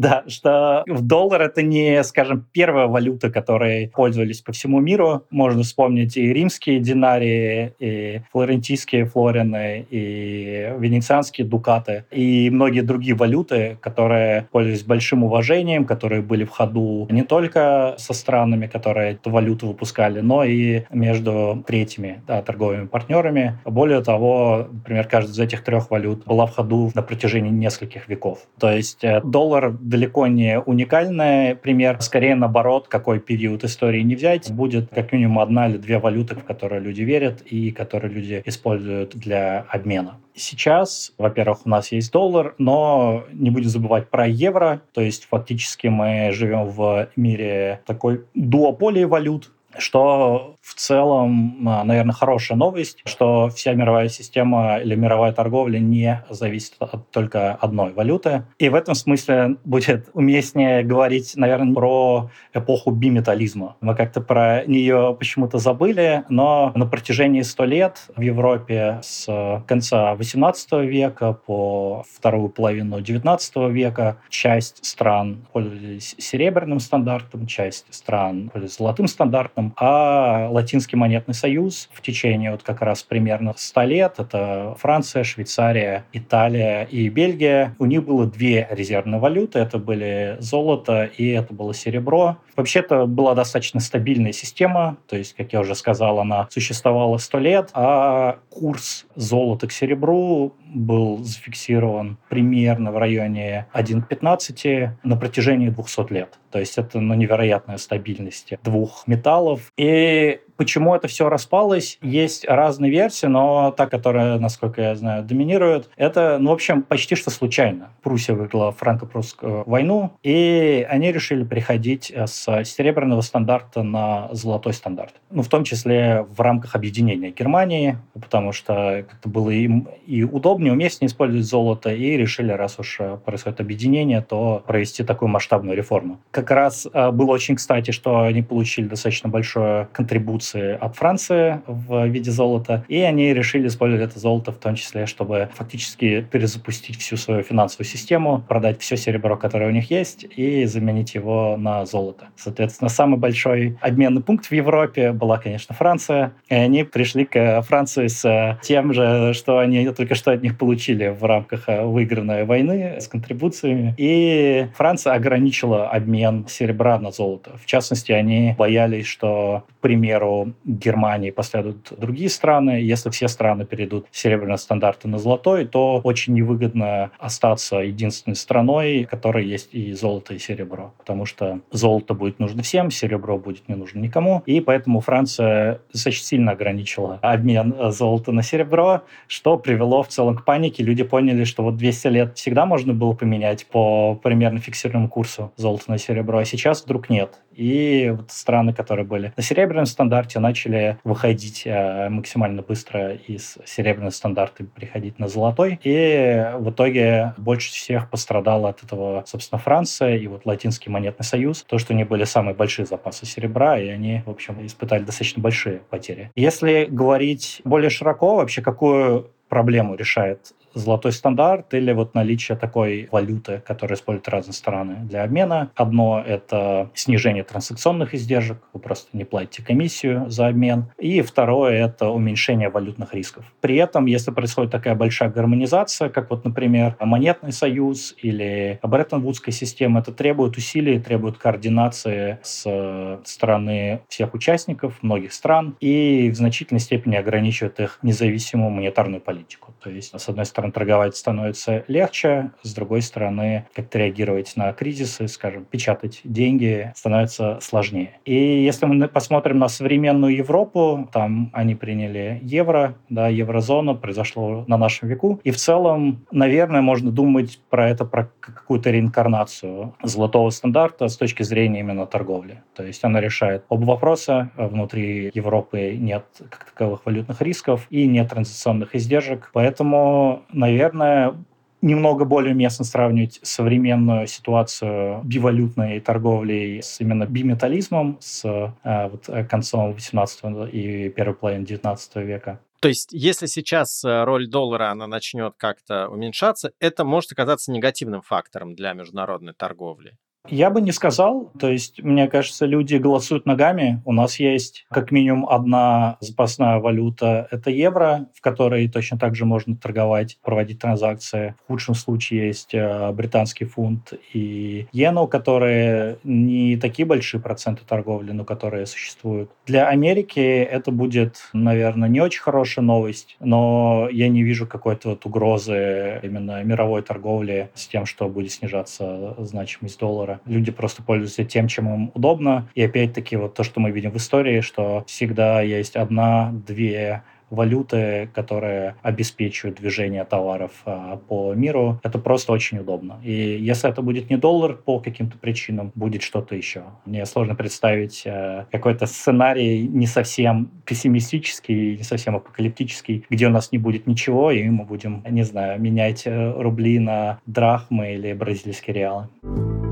Да, 0.00 0.24
что 0.28 0.82
в 0.86 1.02
доллар 1.02 1.42
это 1.42 1.60
не, 1.60 2.02
скажем, 2.04 2.46
первая 2.52 2.86
валюта, 2.86 3.30
которой 3.30 3.88
пользовались 3.88 4.40
по 4.40 4.50
всему 4.50 4.80
миру. 4.80 5.26
Можно 5.28 5.62
вспомнить 5.62 6.16
и 6.16 6.32
римские 6.32 6.80
динарии, 6.80 7.74
и 7.78 8.22
флорентийские 8.32 9.04
флорины, 9.04 9.86
и 9.90 10.72
венецианские 10.78 11.46
дукаты, 11.46 12.06
и 12.10 12.48
многие 12.48 12.80
другие 12.80 13.14
валюты, 13.14 13.76
которые 13.82 14.48
пользовались 14.50 14.84
большим 14.84 15.22
уважением, 15.24 15.84
которые 15.84 16.22
были 16.22 16.44
в 16.44 16.50
ходу 16.50 17.06
не 17.10 17.22
только 17.22 17.94
со 17.98 18.14
странами, 18.14 18.68
которые 18.68 19.12
эту 19.12 19.28
валюту 19.28 19.66
выпускали, 19.66 20.20
но 20.20 20.44
и 20.44 20.84
между 20.90 21.62
третьими 21.66 22.22
да, 22.26 22.40
торговыми 22.40 22.86
партнерами. 22.86 23.58
Более 23.66 24.02
того, 24.02 24.66
например, 24.72 25.06
каждая 25.08 25.34
из 25.34 25.38
этих 25.40 25.62
трех 25.62 25.90
валют 25.90 26.24
была 26.24 26.46
в 26.46 26.54
ходу 26.54 26.90
на 26.94 27.02
протяжении 27.02 27.50
нескольких 27.50 28.08
веков. 28.08 28.46
То 28.58 28.72
есть 28.72 29.04
э, 29.04 29.20
доллар 29.22 29.70
далеко 29.90 30.28
не 30.28 30.60
уникальный 30.60 31.56
пример. 31.56 32.00
Скорее, 32.00 32.36
наоборот, 32.36 32.86
какой 32.88 33.18
период 33.18 33.64
истории 33.64 34.02
не 34.02 34.14
взять, 34.14 34.50
будет 34.50 34.88
как 34.90 35.12
минимум 35.12 35.40
одна 35.40 35.68
или 35.68 35.76
две 35.76 35.98
валюты, 35.98 36.36
в 36.36 36.44
которые 36.44 36.80
люди 36.80 37.02
верят 37.02 37.42
и 37.42 37.72
которые 37.72 38.12
люди 38.12 38.42
используют 38.46 39.16
для 39.16 39.66
обмена. 39.68 40.18
Сейчас, 40.34 41.12
во-первых, 41.18 41.66
у 41.66 41.68
нас 41.68 41.92
есть 41.92 42.12
доллар, 42.12 42.54
но 42.56 43.24
не 43.32 43.50
будем 43.50 43.68
забывать 43.68 44.08
про 44.08 44.26
евро. 44.26 44.80
То 44.92 45.00
есть 45.00 45.26
фактически 45.28 45.88
мы 45.88 46.30
живем 46.32 46.66
в 46.66 47.08
мире 47.16 47.80
такой 47.84 48.24
дуополии 48.34 49.04
валют, 49.04 49.50
что 49.76 50.56
в 50.60 50.74
целом, 50.74 51.66
а, 51.68 51.84
наверное, 51.84 52.12
хорошая 52.12 52.58
новость, 52.58 52.98
что 53.04 53.48
вся 53.48 53.72
мировая 53.72 54.08
система 54.08 54.78
или 54.78 54.94
мировая 54.94 55.32
торговля 55.32 55.78
не 55.78 56.22
зависит 56.28 56.74
от 56.78 57.10
только 57.10 57.54
одной 57.54 57.92
валюты. 57.92 58.44
И 58.58 58.68
в 58.68 58.74
этом 58.74 58.94
смысле 58.94 59.56
будет 59.64 60.08
уместнее 60.12 60.82
говорить, 60.82 61.32
наверное, 61.36 61.74
про 61.74 62.30
эпоху 62.52 62.90
биметаллизма. 62.90 63.76
Мы 63.80 63.94
как-то 63.94 64.20
про 64.20 64.64
нее 64.66 65.16
почему-то 65.18 65.58
забыли, 65.58 66.24
но 66.28 66.72
на 66.74 66.86
протяжении 66.86 67.42
100 67.42 67.64
лет 67.64 67.98
в 68.16 68.20
Европе 68.20 69.00
с 69.02 69.62
конца 69.66 70.14
18 70.14 70.72
века 70.84 71.32
по 71.32 72.04
вторую 72.14 72.50
половину 72.50 73.00
19 73.00 73.56
века 73.70 74.18
часть 74.28 74.84
стран 74.84 75.46
пользовались 75.52 76.14
серебряным 76.18 76.80
стандартом, 76.80 77.46
часть 77.46 77.86
стран 77.90 78.50
пользовались 78.50 78.76
золотым 78.76 79.06
стандартом, 79.06 79.74
а 79.76 80.49
Латинский 80.50 80.98
монетный 80.98 81.34
союз 81.34 81.88
в 81.92 82.02
течение 82.02 82.50
вот 82.50 82.62
как 82.62 82.82
раз 82.82 83.02
примерно 83.02 83.54
100 83.56 83.82
лет, 83.82 84.14
это 84.18 84.74
Франция, 84.78 85.24
Швейцария, 85.24 86.04
Италия 86.12 86.84
и 86.84 87.08
Бельгия, 87.08 87.74
у 87.78 87.86
них 87.86 88.04
было 88.04 88.26
две 88.26 88.66
резервные 88.70 89.20
валюты, 89.20 89.58
это 89.58 89.78
были 89.78 90.36
золото 90.40 91.04
и 91.04 91.28
это 91.28 91.54
было 91.54 91.74
серебро. 91.74 92.38
Вообще-то 92.56 93.06
была 93.06 93.34
достаточно 93.34 93.80
стабильная 93.80 94.32
система, 94.32 94.98
то 95.08 95.16
есть, 95.16 95.34
как 95.34 95.52
я 95.52 95.60
уже 95.60 95.74
сказал, 95.74 96.20
она 96.20 96.48
существовала 96.50 97.16
100 97.18 97.38
лет, 97.38 97.70
а 97.74 98.38
курс 98.50 99.06
золота 99.14 99.66
к 99.66 99.72
серебру 99.72 100.54
был 100.72 101.18
зафиксирован 101.18 102.18
примерно 102.28 102.92
в 102.92 102.98
районе 102.98 103.66
1,15 103.74 104.90
на 105.02 105.16
протяжении 105.16 105.68
200 105.68 106.12
лет. 106.12 106.38
То 106.50 106.58
есть 106.58 106.78
это 106.78 107.00
ну, 107.00 107.14
невероятная 107.14 107.76
стабильность 107.76 108.54
двух 108.62 109.06
металлов. 109.06 109.72
И 109.76 110.40
Почему 110.60 110.94
это 110.94 111.08
все 111.08 111.30
распалось? 111.30 111.96
Есть 112.02 112.46
разные 112.46 112.90
версии, 112.90 113.24
но 113.24 113.70
та, 113.74 113.86
которая, 113.86 114.38
насколько 114.38 114.82
я 114.82 114.94
знаю, 114.94 115.24
доминирует, 115.24 115.88
это, 115.96 116.36
ну, 116.38 116.50
в 116.50 116.52
общем, 116.52 116.82
почти 116.82 117.14
что 117.14 117.30
случайно. 117.30 117.88
Пруссия 118.02 118.34
выиграла 118.34 118.70
франко-прусскую 118.70 119.64
войну, 119.64 120.12
и 120.22 120.86
они 120.90 121.12
решили 121.12 121.44
переходить 121.44 122.12
с 122.14 122.44
серебряного 122.66 123.22
стандарта 123.22 123.82
на 123.82 124.28
золотой 124.32 124.74
стандарт. 124.74 125.14
Ну, 125.30 125.40
в 125.40 125.48
том 125.48 125.64
числе 125.64 126.26
в 126.28 126.38
рамках 126.42 126.74
объединения 126.74 127.30
Германии, 127.30 127.96
потому 128.12 128.52
что 128.52 129.06
как-то 129.08 129.30
было 129.30 129.48
им 129.48 129.88
и 130.04 130.24
удобнее, 130.24 130.74
уместнее 130.74 131.06
использовать 131.06 131.46
золото, 131.46 131.90
и 131.90 132.18
решили, 132.18 132.52
раз 132.52 132.78
уж 132.78 132.98
происходит 133.24 133.60
объединение, 133.60 134.20
то 134.20 134.62
провести 134.66 135.04
такую 135.04 135.30
масштабную 135.30 135.74
реформу. 135.74 136.20
Как 136.30 136.50
раз 136.50 136.86
э, 136.92 137.10
было 137.12 137.30
очень 137.30 137.56
кстати, 137.56 137.92
что 137.92 138.24
они 138.24 138.42
получили 138.42 138.88
достаточно 138.88 139.30
большую 139.30 139.88
контрибуцию 139.94 140.49
контрибуции 140.50 140.78
от 140.80 140.96
Франции 140.96 141.60
в 141.66 142.06
виде 142.06 142.30
золота, 142.30 142.84
и 142.88 142.98
они 143.00 143.32
решили 143.32 143.68
использовать 143.68 144.10
это 144.10 144.18
золото 144.18 144.52
в 144.52 144.56
том 144.56 144.74
числе, 144.74 145.06
чтобы 145.06 145.48
фактически 145.54 146.22
перезапустить 146.30 146.98
всю 146.98 147.16
свою 147.16 147.42
финансовую 147.42 147.86
систему, 147.86 148.42
продать 148.48 148.80
все 148.80 148.96
серебро, 148.96 149.36
которое 149.36 149.68
у 149.68 149.72
них 149.72 149.90
есть, 149.90 150.26
и 150.36 150.64
заменить 150.64 151.14
его 151.14 151.56
на 151.56 151.86
золото. 151.86 152.28
Соответственно, 152.36 152.88
самый 152.88 153.18
большой 153.18 153.78
обменный 153.80 154.22
пункт 154.22 154.46
в 154.46 154.52
Европе 154.52 155.12
была, 155.12 155.38
конечно, 155.38 155.74
Франция, 155.74 156.32
и 156.48 156.54
они 156.54 156.84
пришли 156.84 157.24
к 157.24 157.62
Франции 157.62 158.08
с 158.08 158.58
тем 158.62 158.92
же, 158.92 159.32
что 159.34 159.58
они 159.58 159.88
только 159.90 160.14
что 160.14 160.32
от 160.32 160.42
них 160.42 160.58
получили 160.58 161.08
в 161.08 161.24
рамках 161.24 161.66
выигранной 161.66 162.44
войны 162.44 163.00
с 163.00 163.08
контрибуциями. 163.08 163.94
И 163.98 164.68
Франция 164.74 165.14
ограничила 165.14 165.88
обмен 165.88 166.46
серебра 166.48 166.98
на 166.98 167.10
золото. 167.10 167.52
В 167.62 167.66
частности, 167.66 168.12
они 168.12 168.54
боялись, 168.56 169.06
что, 169.06 169.64
к 169.78 169.80
примеру, 169.80 170.39
Германии 170.64 171.30
последуют 171.30 171.92
другие 171.96 172.28
страны. 172.28 172.80
Если 172.82 173.10
все 173.10 173.28
страны 173.28 173.64
перейдут 173.64 174.06
с 174.10 174.20
серебряного 174.20 174.56
стандарта 174.56 175.08
на 175.08 175.18
золотой, 175.18 175.66
то 175.66 176.00
очень 176.02 176.34
невыгодно 176.34 177.10
остаться 177.18 177.76
единственной 177.76 178.34
страной, 178.34 179.04
которой 179.04 179.46
есть 179.46 179.74
и 179.74 179.92
золото, 179.92 180.34
и 180.34 180.38
серебро. 180.38 180.92
Потому 180.98 181.26
что 181.26 181.60
золото 181.70 182.14
будет 182.14 182.38
нужно 182.38 182.62
всем, 182.62 182.90
серебро 182.90 183.38
будет 183.38 183.68
не 183.68 183.74
нужно 183.74 183.98
никому. 183.98 184.42
И 184.46 184.60
поэтому 184.60 185.00
Франция 185.00 185.80
достаточно 185.92 186.26
сильно 186.26 186.52
ограничила 186.52 187.18
обмен 187.22 187.74
золота 187.90 188.32
на 188.32 188.42
серебро, 188.42 189.02
что 189.26 189.56
привело 189.56 190.02
в 190.02 190.08
целом 190.08 190.36
к 190.36 190.44
панике. 190.44 190.82
Люди 190.82 191.02
поняли, 191.02 191.44
что 191.44 191.62
вот 191.62 191.76
200 191.76 192.08
лет 192.08 192.36
всегда 192.36 192.66
можно 192.66 192.94
было 192.94 193.12
поменять 193.12 193.66
по 193.66 194.14
примерно 194.14 194.58
фиксированному 194.58 195.08
курсу 195.08 195.52
золото 195.56 195.84
на 195.88 195.98
серебро, 195.98 196.38
а 196.38 196.44
сейчас 196.44 196.84
вдруг 196.84 197.10
нет. 197.10 197.40
И 197.60 198.08
вот 198.16 198.30
страны, 198.30 198.72
которые 198.72 199.04
были 199.04 199.34
на 199.36 199.42
серебряном 199.42 199.84
стандарте, 199.84 200.40
начали 200.40 200.96
выходить 201.04 201.64
э, 201.66 202.08
максимально 202.08 202.62
быстро 202.62 203.16
из 203.16 203.58
серебряного 203.66 204.08
стандарта 204.08 204.62
и 204.62 204.66
приходить 204.66 205.18
на 205.18 205.28
золотой. 205.28 205.78
И 205.84 206.52
в 206.58 206.70
итоге 206.70 207.34
больше 207.36 207.70
всех 207.70 208.08
пострадала 208.08 208.70
от 208.70 208.82
этого, 208.82 209.24
собственно, 209.26 209.58
Франция 209.58 210.16
и 210.16 210.26
вот 210.26 210.46
Латинский 210.46 210.90
монетный 210.90 211.26
союз. 211.26 211.62
То, 211.68 211.76
что 211.76 211.92
у 211.92 211.96
них 211.96 212.08
были 212.08 212.24
самые 212.24 212.54
большие 212.54 212.86
запасы 212.86 213.26
серебра, 213.26 213.78
и 213.78 213.88
они, 213.88 214.22
в 214.24 214.30
общем, 214.30 214.64
испытали 214.64 215.02
достаточно 215.02 215.42
большие 215.42 215.82
потери. 215.90 216.30
Если 216.36 216.86
говорить 216.90 217.60
более 217.64 217.90
широко, 217.90 218.36
вообще 218.36 218.62
какую 218.62 219.32
проблему 219.50 219.96
решает 219.96 220.54
золотой 220.74 221.12
стандарт 221.12 221.72
или 221.74 221.92
вот 221.92 222.14
наличие 222.14 222.56
такой 222.56 223.08
валюты, 223.10 223.62
которую 223.66 223.96
используют 223.96 224.28
разные 224.28 224.54
страны 224.54 224.96
для 225.02 225.22
обмена. 225.24 225.70
Одно— 225.74 226.22
это 226.26 226.90
снижение 226.94 227.44
транзакционных 227.44 228.14
издержек, 228.14 228.58
вы 228.72 228.80
просто 228.80 229.08
не 229.16 229.24
платите 229.24 229.64
комиссию 229.64 230.30
за 230.30 230.46
обмен. 230.46 230.86
И 230.98 231.22
второе— 231.22 231.84
это 231.86 232.08
уменьшение 232.08 232.68
валютных 232.68 233.14
рисков. 233.14 233.44
При 233.60 233.76
этом, 233.76 234.06
если 234.06 234.30
происходит 234.30 234.70
такая 234.70 234.94
большая 234.94 235.30
гармонизация, 235.30 236.08
как 236.08 236.30
вот, 236.30 236.44
например, 236.44 236.96
монетный 237.00 237.52
союз 237.52 238.14
или 238.22 238.78
Бреттон-Вудская 238.82 239.52
система, 239.52 240.00
это 240.00 240.12
требует 240.12 240.56
усилий, 240.56 241.00
требует 241.00 241.38
координации 241.38 242.38
с 242.42 243.20
стороны 243.24 244.02
всех 244.08 244.34
участников, 244.34 245.02
многих 245.02 245.32
стран, 245.32 245.76
и 245.80 246.30
в 246.30 246.36
значительной 246.36 246.80
степени 246.80 247.16
ограничивает 247.16 247.80
их 247.80 247.98
независимую 248.02 248.70
монетарную 248.70 249.20
политику. 249.20 249.74
То 249.82 249.90
есть, 249.90 250.18
с 250.18 250.28
одной 250.28 250.44
стороны, 250.44 250.59
стороны, 250.60 250.72
торговать 250.72 251.16
становится 251.16 251.84
легче, 251.88 252.50
с 252.62 252.74
другой 252.74 253.02
стороны, 253.02 253.66
как-то 253.74 253.98
реагировать 253.98 254.52
на 254.56 254.72
кризисы, 254.72 255.26
скажем, 255.28 255.64
печатать 255.64 256.20
деньги 256.24 256.92
становится 256.94 257.58
сложнее. 257.60 258.18
И 258.24 258.34
если 258.34 258.86
мы 258.86 259.08
посмотрим 259.08 259.58
на 259.58 259.68
современную 259.68 260.36
Европу, 260.36 261.08
там 261.12 261.50
они 261.54 261.74
приняли 261.74 262.40
евро, 262.42 262.96
да, 263.08 263.28
еврозону, 263.28 263.96
произошло 263.96 264.64
на 264.68 264.76
нашем 264.76 265.08
веку. 265.08 265.40
И 265.44 265.50
в 265.50 265.56
целом, 265.56 266.26
наверное, 266.30 266.82
можно 266.82 267.10
думать 267.10 267.60
про 267.70 267.88
это, 267.88 268.04
про 268.04 268.30
какую-то 268.40 268.90
реинкарнацию 268.90 269.94
золотого 270.02 270.50
стандарта 270.50 271.08
с 271.08 271.16
точки 271.16 271.42
зрения 271.42 271.80
именно 271.80 272.06
торговли. 272.06 272.62
То 272.74 272.84
есть 272.84 273.02
она 273.04 273.20
решает 273.20 273.64
оба 273.68 273.84
вопроса. 273.84 274.50
Внутри 274.56 275.30
Европы 275.32 275.96
нет 275.98 276.24
как 276.50 276.64
таковых 276.64 277.06
валютных 277.06 277.40
рисков 277.40 277.86
и 277.90 278.06
нет 278.06 278.28
транзакционных 278.28 278.94
издержек. 278.94 279.50
Поэтому 279.52 280.42
наверное, 280.52 281.34
немного 281.82 282.24
более 282.24 282.54
уместно 282.54 282.84
сравнивать 282.84 283.40
современную 283.42 284.26
ситуацию 284.26 285.22
бивалютной 285.24 286.00
торговли 286.00 286.80
с 286.82 287.00
именно 287.00 287.26
биметаллизмом, 287.26 288.18
с 288.20 288.44
э, 288.44 289.08
вот, 289.08 289.28
э, 289.28 289.44
концом 289.44 289.92
18 289.92 290.72
и 290.72 291.08
первой 291.10 291.34
половины 291.34 291.64
19 291.64 292.16
века. 292.16 292.60
То 292.80 292.88
есть, 292.88 293.12
если 293.12 293.46
сейчас 293.46 294.04
э, 294.04 294.24
роль 294.24 294.48
доллара 294.48 294.90
она 294.90 295.06
начнет 295.06 295.54
как-то 295.56 296.08
уменьшаться, 296.08 296.72
это 296.80 297.04
может 297.04 297.32
оказаться 297.32 297.72
негативным 297.72 298.22
фактором 298.22 298.74
для 298.74 298.92
международной 298.94 299.52
торговли. 299.52 300.16
Я 300.48 300.70
бы 300.70 300.80
не 300.80 300.92
сказал. 300.92 301.52
То 301.58 301.70
есть, 301.70 302.02
мне 302.02 302.26
кажется, 302.28 302.66
люди 302.66 302.96
голосуют 302.96 303.46
ногами. 303.46 304.02
У 304.04 304.12
нас 304.12 304.40
есть 304.40 304.86
как 304.90 305.10
минимум 305.10 305.46
одна 305.48 306.16
запасная 306.20 306.78
валюта– 306.78 307.46
это 307.50 307.70
евро, 307.70 308.26
в 308.34 308.40
которой 308.40 308.88
точно 308.88 309.18
так 309.18 309.34
же 309.36 309.44
можно 309.44 309.76
торговать, 309.76 310.38
проводить 310.42 310.80
транзакции. 310.80 311.54
В 311.64 311.66
худшем 311.68 311.94
случае 311.94 312.48
есть 312.48 312.74
э, 312.74 313.12
британский 313.12 313.66
фунт 313.66 314.14
и 314.32 314.86
иену, 314.92 315.26
которые 315.26 316.18
не 316.24 316.76
такие 316.76 317.06
большие 317.06 317.40
проценты 317.40 317.82
торговли, 317.86 318.32
но 318.32 318.44
которые 318.44 318.86
существуют. 318.86 319.50
Для 319.66 319.88
Америки 319.88 320.40
это 320.40 320.90
будет, 320.90 321.36
наверное, 321.52 322.08
не 322.08 322.20
очень 322.20 322.40
хорошая 322.40 322.84
новость, 322.84 323.36
но 323.40 324.08
я 324.10 324.28
не 324.28 324.42
вижу 324.42 324.66
какой-то 324.66 325.10
вот 325.10 325.26
угрозы 325.26 326.20
именно 326.22 326.62
мировой 326.64 327.02
торговли 327.02 327.70
с 327.74 327.86
тем, 327.86 328.06
что 328.06 328.28
будет 328.28 328.52
снижаться 328.52 329.34
значимость 329.38 329.98
доллара 329.98 330.29
доллара. 330.30 330.40
Люди 330.46 330.70
просто 330.70 331.02
пользуются 331.02 331.44
тем, 331.44 331.68
чем 331.68 331.88
им 331.92 332.10
удобно. 332.14 332.68
И 332.74 332.82
опять-таки 332.82 333.36
вот 333.36 333.54
то, 333.54 333.64
что 333.64 333.80
мы 333.80 333.90
видим 333.90 334.10
в 334.10 334.16
истории, 334.16 334.60
что 334.60 335.04
всегда 335.06 335.62
есть 335.62 335.96
одна-две 335.96 337.22
валюты, 337.50 338.30
которые 338.32 338.94
обеспечивают 339.02 339.78
движение 339.78 340.24
товаров 340.24 340.70
а, 340.84 341.16
по 341.16 341.52
миру. 341.52 342.00
Это 342.04 342.18
просто 342.18 342.52
очень 342.52 342.78
удобно. 342.78 343.18
И 343.24 343.58
если 343.60 343.90
это 343.90 344.02
будет 344.02 344.30
не 344.30 344.36
доллар 344.36 344.74
по 344.74 345.00
каким-то 345.00 345.36
причинам, 345.36 345.90
будет 345.94 346.22
что-то 346.22 346.54
еще. 346.54 346.84
Мне 347.04 347.26
сложно 347.26 347.54
представить 347.56 348.22
а, 348.24 348.66
какой-то 348.70 349.06
сценарий 349.06 349.86
не 349.88 350.06
совсем 350.06 350.70
пессимистический, 350.86 351.96
не 351.96 352.04
совсем 352.04 352.36
апокалиптический, 352.36 353.24
где 353.28 353.48
у 353.48 353.50
нас 353.50 353.72
не 353.72 353.78
будет 353.78 354.06
ничего, 354.06 354.52
и 354.52 354.68
мы 354.68 354.84
будем, 354.84 355.24
не 355.28 355.42
знаю, 355.42 355.80
менять 355.80 356.26
э, 356.26 356.52
рубли 356.52 356.98
на 357.00 357.40
драхмы 357.46 358.14
или 358.14 358.32
бразильские 358.32 358.94
реалы. 358.94 359.89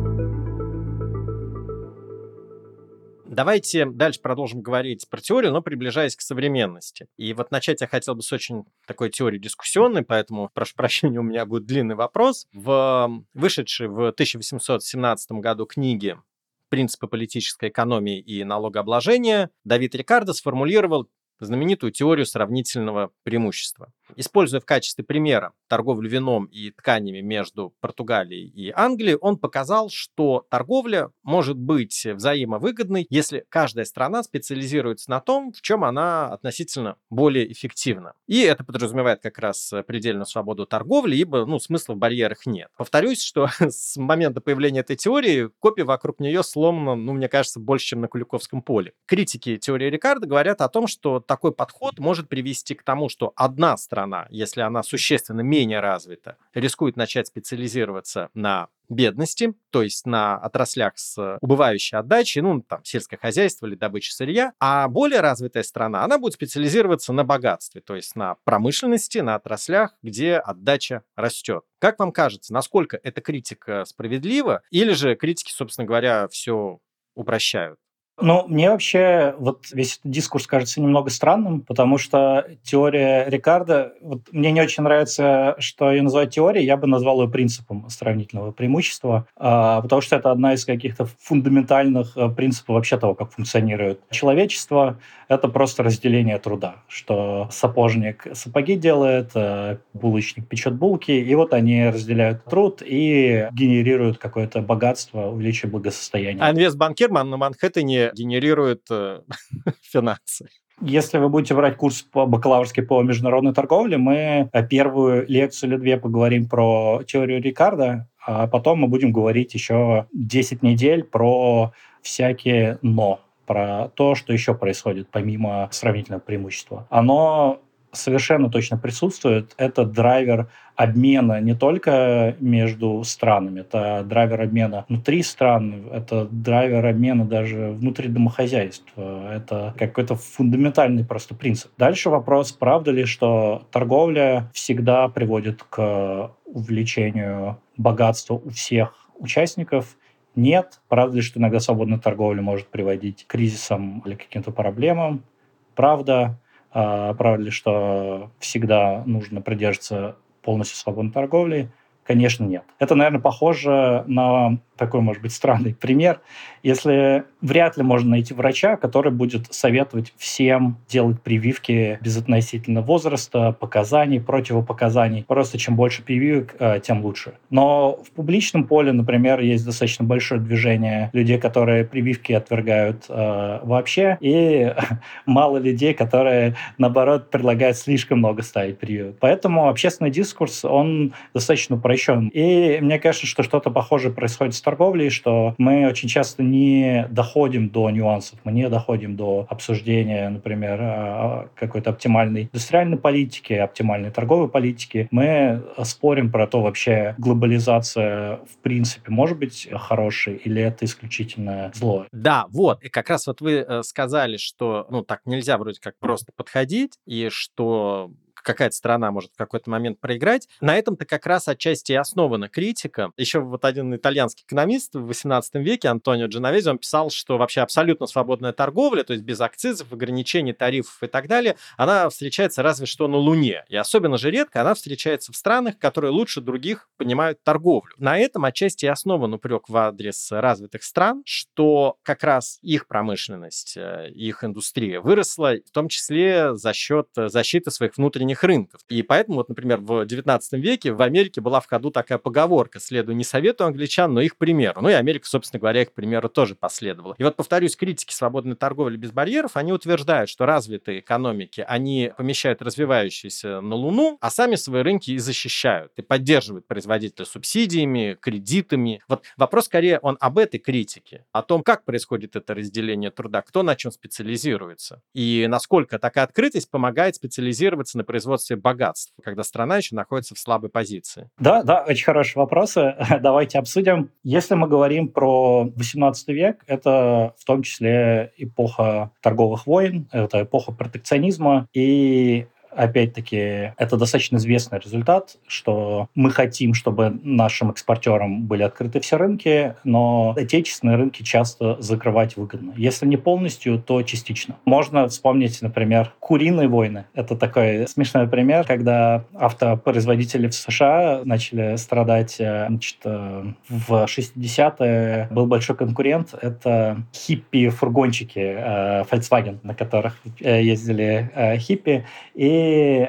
Давайте 3.38 3.84
дальше 3.84 4.20
продолжим 4.20 4.62
говорить 4.62 5.08
про 5.08 5.20
теорию, 5.20 5.52
но 5.52 5.62
приближаясь 5.62 6.16
к 6.16 6.22
современности. 6.22 7.06
И 7.16 7.32
вот 7.34 7.52
начать 7.52 7.80
я 7.80 7.86
хотел 7.86 8.16
бы 8.16 8.22
с 8.22 8.32
очень 8.32 8.64
такой 8.84 9.10
теории 9.10 9.38
дискуссионной, 9.38 10.02
поэтому, 10.02 10.50
прошу 10.52 10.74
прощения, 10.74 11.20
у 11.20 11.22
меня 11.22 11.46
будет 11.46 11.64
длинный 11.64 11.94
вопрос. 11.94 12.48
В 12.52 13.22
вышедшей 13.34 13.86
в 13.86 14.08
1817 14.08 15.30
году 15.34 15.66
книге 15.66 16.20
«Принципы 16.68 17.06
политической 17.06 17.68
экономии 17.68 18.18
и 18.18 18.42
налогообложения» 18.42 19.50
Давид 19.62 19.94
Рикардо 19.94 20.32
сформулировал 20.32 21.08
знаменитую 21.44 21.92
теорию 21.92 22.26
сравнительного 22.26 23.10
преимущества. 23.22 23.92
Используя 24.16 24.60
в 24.60 24.64
качестве 24.64 25.04
примера 25.04 25.52
торговлю 25.68 26.08
вином 26.08 26.46
и 26.46 26.70
тканями 26.70 27.20
между 27.20 27.74
Португалией 27.80 28.48
и 28.48 28.72
Англией, 28.74 29.16
он 29.16 29.38
показал, 29.38 29.90
что 29.90 30.46
торговля 30.50 31.10
может 31.22 31.56
быть 31.56 32.06
взаимовыгодной, 32.06 33.06
если 33.10 33.44
каждая 33.48 33.84
страна 33.84 34.22
специализируется 34.22 35.10
на 35.10 35.20
том, 35.20 35.52
в 35.52 35.60
чем 35.60 35.84
она 35.84 36.28
относительно 36.28 36.96
более 37.10 37.50
эффективна. 37.52 38.14
И 38.26 38.40
это 38.40 38.64
подразумевает 38.64 39.20
как 39.20 39.38
раз 39.38 39.72
предельную 39.86 40.26
свободу 40.26 40.66
торговли, 40.66 41.16
ибо 41.16 41.44
ну, 41.44 41.58
смысла 41.58 41.94
в 41.94 41.98
барьерах 41.98 42.46
нет. 42.46 42.68
Повторюсь, 42.76 43.22
что 43.22 43.48
с 43.60 43.96
момента 43.96 44.40
появления 44.40 44.80
этой 44.80 44.96
теории 44.96 45.50
копия 45.58 45.84
вокруг 45.84 46.20
нее 46.20 46.42
сломана, 46.42 46.94
ну, 46.94 47.12
мне 47.12 47.28
кажется, 47.28 47.60
больше, 47.60 47.88
чем 47.88 48.00
на 48.00 48.08
Куликовском 48.08 48.62
поле. 48.62 48.92
Критики 49.06 49.56
теории 49.58 49.90
Рикардо 49.90 50.26
говорят 50.26 50.60
о 50.60 50.68
том, 50.68 50.86
что 50.86 51.20
такой 51.28 51.52
подход 51.52 52.00
может 52.00 52.28
привести 52.28 52.74
к 52.74 52.82
тому, 52.82 53.08
что 53.08 53.32
одна 53.36 53.76
страна 53.76 54.26
если 54.30 54.60
она 54.60 54.82
существенно 54.82 55.40
менее 55.40 55.80
развита, 55.80 56.36
рискует 56.54 56.96
начать 56.96 57.26
специализироваться 57.26 58.30
на 58.34 58.68
бедности, 58.88 59.54
то 59.70 59.82
есть 59.82 60.06
на 60.06 60.36
отраслях 60.36 60.94
с 60.96 61.38
убывающей 61.40 61.98
отдачей, 61.98 62.40
ну, 62.40 62.62
там, 62.62 62.82
сельское 62.84 63.18
хозяйство 63.18 63.66
или 63.66 63.74
добыча 63.74 64.14
сырья, 64.14 64.54
а 64.58 64.88
более 64.88 65.20
развитая 65.20 65.62
страна, 65.62 66.04
она 66.04 66.18
будет 66.18 66.34
специализироваться 66.34 67.12
на 67.12 67.24
богатстве, 67.24 67.82
то 67.82 67.96
есть 67.96 68.16
на 68.16 68.36
промышленности, 68.44 69.18
на 69.18 69.34
отраслях, 69.34 69.94
где 70.02 70.36
отдача 70.36 71.02
растет. 71.16 71.64
Как 71.78 71.98
вам 71.98 72.12
кажется, 72.12 72.54
насколько 72.54 72.98
эта 73.02 73.20
критика 73.20 73.84
справедлива, 73.84 74.62
или 74.70 74.92
же 74.92 75.16
критики, 75.16 75.52
собственно 75.52 75.86
говоря, 75.86 76.28
все 76.28 76.78
упрощают? 77.14 77.78
Ну, 78.20 78.44
мне 78.48 78.70
вообще 78.70 79.34
вот 79.38 79.66
весь 79.72 79.98
этот 79.98 80.10
дискурс 80.10 80.46
кажется 80.46 80.80
немного 80.80 81.10
странным, 81.10 81.60
потому 81.60 81.98
что 81.98 82.46
теория 82.62 83.24
Рикардо, 83.28 83.92
вот 84.00 84.22
мне 84.32 84.50
не 84.50 84.60
очень 84.60 84.82
нравится, 84.82 85.54
что 85.58 85.90
ее 85.90 86.02
называют 86.02 86.32
теорией, 86.32 86.66
я 86.66 86.76
бы 86.76 86.86
назвал 86.86 87.22
ее 87.22 87.28
принципом 87.28 87.88
сравнительного 87.88 88.50
преимущества, 88.50 89.26
а, 89.36 89.80
потому 89.82 90.02
что 90.02 90.16
это 90.16 90.30
одна 90.32 90.54
из 90.54 90.64
каких-то 90.64 91.06
фундаментальных 91.20 92.16
э, 92.16 92.28
принципов 92.28 92.74
вообще 92.76 92.98
того, 92.98 93.14
как 93.14 93.32
функционирует 93.32 94.00
человечество. 94.10 94.98
Это 95.28 95.48
просто 95.48 95.82
разделение 95.82 96.38
труда, 96.38 96.76
что 96.88 97.48
сапожник 97.52 98.26
сапоги 98.32 98.76
делает, 98.76 99.30
э, 99.34 99.78
булочник 99.92 100.48
печет 100.48 100.74
булки, 100.74 101.12
и 101.12 101.34
вот 101.34 101.52
они 101.52 101.88
разделяют 101.88 102.44
труд 102.44 102.82
и 102.84 103.48
генерируют 103.52 104.18
какое-то 104.18 104.60
богатство, 104.60 105.26
увеличивая 105.28 105.72
благосостояние. 105.72 106.42
А 106.42 106.50
инвестбанкир 106.50 107.10
на 107.10 107.24
Манхэттене 107.24 108.07
генерирует 108.14 108.82
э, 108.90 109.20
финансы. 109.82 110.48
Если 110.80 111.18
вы 111.18 111.28
будете 111.28 111.54
брать 111.54 111.76
курс 111.76 112.02
по 112.02 112.24
бакалаврский 112.26 112.84
по 112.84 113.02
международной 113.02 113.52
торговле, 113.52 113.98
мы 113.98 114.48
первую 114.70 115.26
лекцию 115.26 115.70
или 115.70 115.76
две 115.76 115.96
поговорим 115.96 116.48
про 116.48 117.02
теорию 117.04 117.42
Рикардо, 117.42 118.08
а 118.24 118.46
потом 118.46 118.80
мы 118.80 118.88
будем 118.88 119.10
говорить 119.10 119.54
еще 119.54 120.06
10 120.12 120.62
недель 120.62 121.02
про 121.02 121.72
всякие 122.02 122.78
«но», 122.82 123.20
про 123.44 123.88
то, 123.94 124.14
что 124.14 124.32
еще 124.32 124.54
происходит 124.54 125.08
помимо 125.10 125.68
сравнительного 125.72 126.20
преимущества. 126.20 126.86
Оно 126.90 127.60
совершенно 127.92 128.50
точно 128.50 128.78
присутствует. 128.78 129.54
Это 129.56 129.84
драйвер 129.84 130.48
обмена 130.76 131.40
не 131.40 131.54
только 131.54 132.36
между 132.38 133.02
странами, 133.04 133.60
это 133.60 134.04
драйвер 134.04 134.42
обмена 134.42 134.84
внутри 134.88 135.22
стран, 135.22 135.88
это 135.92 136.28
драйвер 136.30 136.86
обмена 136.86 137.24
даже 137.24 137.70
внутри 137.70 138.08
домохозяйства. 138.08 139.32
Это 139.32 139.74
какой-то 139.76 140.14
фундаментальный 140.14 141.04
просто 141.04 141.34
принцип. 141.34 141.72
Дальше 141.78 142.10
вопрос, 142.10 142.52
правда 142.52 142.90
ли, 142.90 143.04
что 143.04 143.66
торговля 143.70 144.50
всегда 144.52 145.08
приводит 145.08 145.62
к 145.64 146.32
увеличению 146.44 147.58
богатства 147.76 148.34
у 148.34 148.50
всех 148.50 148.94
участников, 149.18 149.96
нет. 150.36 150.80
Правда 150.88 151.16
ли, 151.16 151.22
что 151.22 151.40
иногда 151.40 151.58
свободная 151.58 151.98
торговля 151.98 152.40
может 152.42 152.68
приводить 152.68 153.24
к 153.24 153.32
кризисам 153.32 154.00
или 154.06 154.14
каким-то 154.14 154.52
проблемам? 154.52 155.24
Правда. 155.74 156.38
А, 156.72 157.14
правда 157.14 157.50
что 157.50 158.30
всегда 158.38 159.02
нужно 159.06 159.40
придерживаться 159.40 160.16
полностью 160.42 160.76
свободной 160.76 161.12
торговли? 161.12 161.70
Конечно, 162.04 162.44
нет. 162.44 162.64
Это, 162.78 162.94
наверное, 162.94 163.20
похоже 163.20 164.04
на 164.06 164.58
такой, 164.78 165.00
может 165.00 165.22
быть, 165.22 165.32
странный 165.32 165.74
пример. 165.74 166.20
Если 166.62 167.24
вряд 167.40 167.76
ли 167.76 167.82
можно 167.82 168.10
найти 168.10 168.34
врача, 168.34 168.76
который 168.76 169.12
будет 169.12 169.52
советовать 169.52 170.12
всем 170.16 170.78
делать 170.88 171.20
прививки 171.22 171.98
без 172.00 172.16
относительно 172.16 172.82
возраста, 172.82 173.52
показаний, 173.52 174.20
противопоказаний. 174.20 175.24
Просто 175.26 175.58
чем 175.58 175.76
больше 175.76 176.02
прививок, 176.02 176.54
э, 176.58 176.80
тем 176.82 177.04
лучше. 177.04 177.34
Но 177.50 178.00
в 178.04 178.10
публичном 178.10 178.64
поле, 178.64 178.92
например, 178.92 179.40
есть 179.40 179.64
достаточно 179.64 180.04
большое 180.04 180.40
движение 180.40 181.10
людей, 181.12 181.38
которые 181.38 181.84
прививки 181.84 182.32
отвергают 182.32 183.06
э, 183.08 183.60
вообще, 183.62 184.18
и 184.20 184.72
мало 185.26 185.58
людей, 185.58 185.94
которые, 185.94 186.56
наоборот, 186.78 187.30
предлагают 187.30 187.76
слишком 187.76 188.18
много 188.18 188.42
ставить 188.42 188.78
прививок. 188.78 189.16
Поэтому 189.20 189.68
общественный 189.68 190.10
дискурс, 190.10 190.64
он 190.64 191.14
достаточно 191.34 191.76
упрощен. 191.76 192.28
И 192.28 192.78
мне 192.80 192.98
кажется, 192.98 193.26
что 193.26 193.42
что-то 193.42 193.70
похожее 193.70 194.12
происходит 194.12 194.54
с 194.54 194.60
торговлей, 194.68 195.08
что 195.08 195.54
мы 195.56 195.88
очень 195.88 196.10
часто 196.10 196.42
не 196.42 197.06
доходим 197.10 197.70
до 197.70 197.88
нюансов, 197.88 198.38
мы 198.44 198.52
не 198.52 198.68
доходим 198.68 199.16
до 199.16 199.46
обсуждения, 199.48 200.28
например, 200.28 200.78
а, 200.78 201.48
какой-то 201.54 201.88
оптимальной 201.88 202.42
индустриальной 202.42 202.98
политики, 202.98 203.54
оптимальной 203.54 204.10
торговой 204.10 204.50
политики. 204.50 205.08
Мы 205.10 205.62
спорим 205.84 206.30
про 206.30 206.46
то, 206.46 206.60
вообще 206.60 207.14
глобализация 207.16 208.40
в 208.44 208.58
принципе 208.62 209.10
может 209.10 209.38
быть 209.38 209.66
хорошей 209.72 210.36
или 210.36 210.60
это 210.60 210.84
исключительно 210.84 211.72
зло. 211.74 212.04
Да, 212.12 212.44
вот. 212.50 212.82
И 212.82 212.90
как 212.90 213.08
раз 213.08 213.26
вот 213.26 213.40
вы 213.40 213.64
э, 213.66 213.82
сказали, 213.82 214.36
что 214.36 214.86
ну 214.90 215.02
так 215.02 215.22
нельзя 215.24 215.56
вроде 215.56 215.80
как 215.80 215.94
просто 215.98 216.30
подходить, 216.36 216.98
и 217.06 217.28
что 217.30 218.10
какая-то 218.48 218.74
страна 218.74 219.10
может 219.10 219.30
в 219.34 219.36
какой-то 219.36 219.68
момент 219.68 220.00
проиграть. 220.00 220.48
На 220.62 220.76
этом-то 220.78 221.04
как 221.04 221.26
раз 221.26 221.48
отчасти 221.48 221.92
и 221.92 221.96
основана 221.96 222.48
критика. 222.48 223.12
Еще 223.18 223.40
вот 223.40 223.66
один 223.66 223.94
итальянский 223.94 224.44
экономист 224.46 224.94
в 224.94 225.04
18 225.06 225.56
веке, 225.56 225.88
Антонио 225.88 226.28
Дженовези, 226.28 226.70
он 226.70 226.78
писал, 226.78 227.10
что 227.10 227.36
вообще 227.36 227.60
абсолютно 227.60 228.06
свободная 228.06 228.54
торговля, 228.54 229.04
то 229.04 229.12
есть 229.12 229.22
без 229.22 229.38
акцизов, 229.42 229.92
ограничений, 229.92 230.54
тарифов 230.54 231.02
и 231.02 231.08
так 231.08 231.28
далее, 231.28 231.56
она 231.76 232.08
встречается 232.08 232.62
разве 232.62 232.86
что 232.86 233.06
на 233.06 233.18
Луне. 233.18 233.64
И 233.68 233.76
особенно 233.76 234.16
же 234.16 234.30
редко 234.30 234.62
она 234.62 234.72
встречается 234.72 235.30
в 235.30 235.36
странах, 235.36 235.78
которые 235.78 236.10
лучше 236.10 236.40
других 236.40 236.88
понимают 236.96 237.42
торговлю. 237.44 237.92
На 237.98 238.18
этом 238.18 238.46
отчасти 238.46 238.86
и 238.86 238.88
основан 238.88 239.34
упрек 239.34 239.68
в 239.68 239.76
адрес 239.76 240.32
развитых 240.32 240.84
стран, 240.84 241.22
что 241.26 241.98
как 242.02 242.24
раз 242.24 242.58
их 242.62 242.86
промышленность, 242.86 243.76
э, 243.76 244.10
их 244.10 244.42
индустрия 244.42 245.02
выросла, 245.02 245.56
в 245.66 245.70
том 245.70 245.88
числе 245.88 246.54
за 246.54 246.72
счет 246.72 247.08
защиты 247.14 247.70
своих 247.70 247.98
внутренних 247.98 248.37
внутренних 248.38 248.44
рынков. 248.44 248.80
И 248.88 249.02
поэтому, 249.02 249.38
вот, 249.38 249.48
например, 249.48 249.78
в 249.80 250.04
19 250.04 250.52
веке 250.54 250.92
в 250.92 251.02
Америке 251.02 251.40
была 251.40 251.60
в 251.60 251.66
ходу 251.66 251.90
такая 251.90 252.18
поговорка 252.18 252.80
«следуй 252.80 253.14
не 253.14 253.24
совету 253.24 253.64
англичан, 253.64 254.12
но 254.14 254.20
их 254.20 254.36
примеру». 254.36 254.80
Ну 254.80 254.88
и 254.88 254.92
Америка, 254.92 255.26
собственно 255.26 255.60
говоря, 255.60 255.82
их 255.82 255.92
примеру 255.92 256.28
тоже 256.28 256.54
последовала. 256.54 257.14
И 257.18 257.24
вот, 257.24 257.36
повторюсь, 257.36 257.76
критики 257.76 258.12
свободной 258.12 258.56
торговли 258.56 258.96
без 258.96 259.10
барьеров, 259.12 259.56
они 259.56 259.72
утверждают, 259.72 260.30
что 260.30 260.46
развитые 260.46 261.00
экономики, 261.00 261.64
они 261.66 262.12
помещают 262.16 262.62
развивающиеся 262.62 263.60
на 263.60 263.74
Луну, 263.74 264.18
а 264.20 264.30
сами 264.30 264.56
свои 264.56 264.82
рынки 264.82 265.10
и 265.10 265.18
защищают, 265.18 265.92
и 265.96 266.02
поддерживают 266.02 266.66
производителя 266.66 267.24
субсидиями, 267.24 268.16
кредитами. 268.20 269.00
Вот 269.08 269.24
вопрос 269.36 269.66
скорее 269.66 269.98
он 270.00 270.16
об 270.20 270.38
этой 270.38 270.58
критике, 270.58 271.24
о 271.32 271.42
том, 271.42 271.62
как 271.62 271.84
происходит 271.84 272.36
это 272.36 272.54
разделение 272.54 273.10
труда, 273.10 273.42
кто 273.42 273.62
на 273.62 273.76
чем 273.76 273.92
специализируется, 273.92 275.02
и 275.14 275.46
насколько 275.48 275.98
такая 275.98 276.24
открытость 276.24 276.70
помогает 276.70 277.16
специализироваться 277.16 277.98
на 277.98 278.04
производстве 278.18 278.56
богатств, 278.56 279.12
когда 279.22 279.44
страна 279.44 279.76
еще 279.76 279.94
находится 279.94 280.34
в 280.34 280.38
слабой 280.38 280.70
позиции? 280.70 281.30
Да, 281.38 281.62
да, 281.62 281.84
очень 281.86 282.04
хорошие 282.04 282.40
вопросы. 282.40 282.96
Давайте 283.20 283.58
обсудим. 283.60 284.10
Если 284.24 284.56
мы 284.56 284.66
говорим 284.66 285.08
про 285.08 285.70
18 285.76 286.28
век, 286.28 286.64
это 286.66 287.34
в 287.38 287.44
том 287.44 287.62
числе 287.62 288.32
эпоха 288.36 289.12
торговых 289.22 289.68
войн, 289.68 290.08
это 290.10 290.42
эпоха 290.42 290.72
протекционизма, 290.72 291.68
и 291.72 292.48
опять-таки, 292.74 293.72
это 293.76 293.96
достаточно 293.96 294.36
известный 294.36 294.78
результат, 294.78 295.36
что 295.46 296.08
мы 296.14 296.30
хотим, 296.30 296.74
чтобы 296.74 297.18
нашим 297.22 297.70
экспортерам 297.70 298.44
были 298.44 298.62
открыты 298.62 299.00
все 299.00 299.16
рынки, 299.16 299.74
но 299.84 300.34
отечественные 300.36 300.96
рынки 300.96 301.22
часто 301.22 301.80
закрывать 301.80 302.36
выгодно. 302.36 302.72
Если 302.76 303.06
не 303.06 303.16
полностью, 303.16 303.78
то 303.78 304.02
частично. 304.02 304.56
Можно 304.64 305.08
вспомнить, 305.08 305.60
например, 305.62 306.12
куриные 306.20 306.68
войны. 306.68 307.06
Это 307.14 307.36
такой 307.36 307.86
смешной 307.88 308.28
пример, 308.28 308.64
когда 308.64 309.24
автопроизводители 309.34 310.48
в 310.48 310.54
США 310.54 311.22
начали 311.24 311.76
страдать 311.76 312.36
э, 312.38 312.66
значит, 312.68 312.98
э, 313.04 313.44
в 313.68 314.04
60-е. 314.04 315.28
Был 315.30 315.46
большой 315.46 315.76
конкурент. 315.76 316.34
Это 316.40 317.02
хиппи-фургончики 317.12 318.38
э, 318.38 319.02
Volkswagen, 319.10 319.58
на 319.62 319.74
которых 319.74 320.18
ездили 320.38 321.30
хиппи. 321.58 322.04
И 322.34 322.57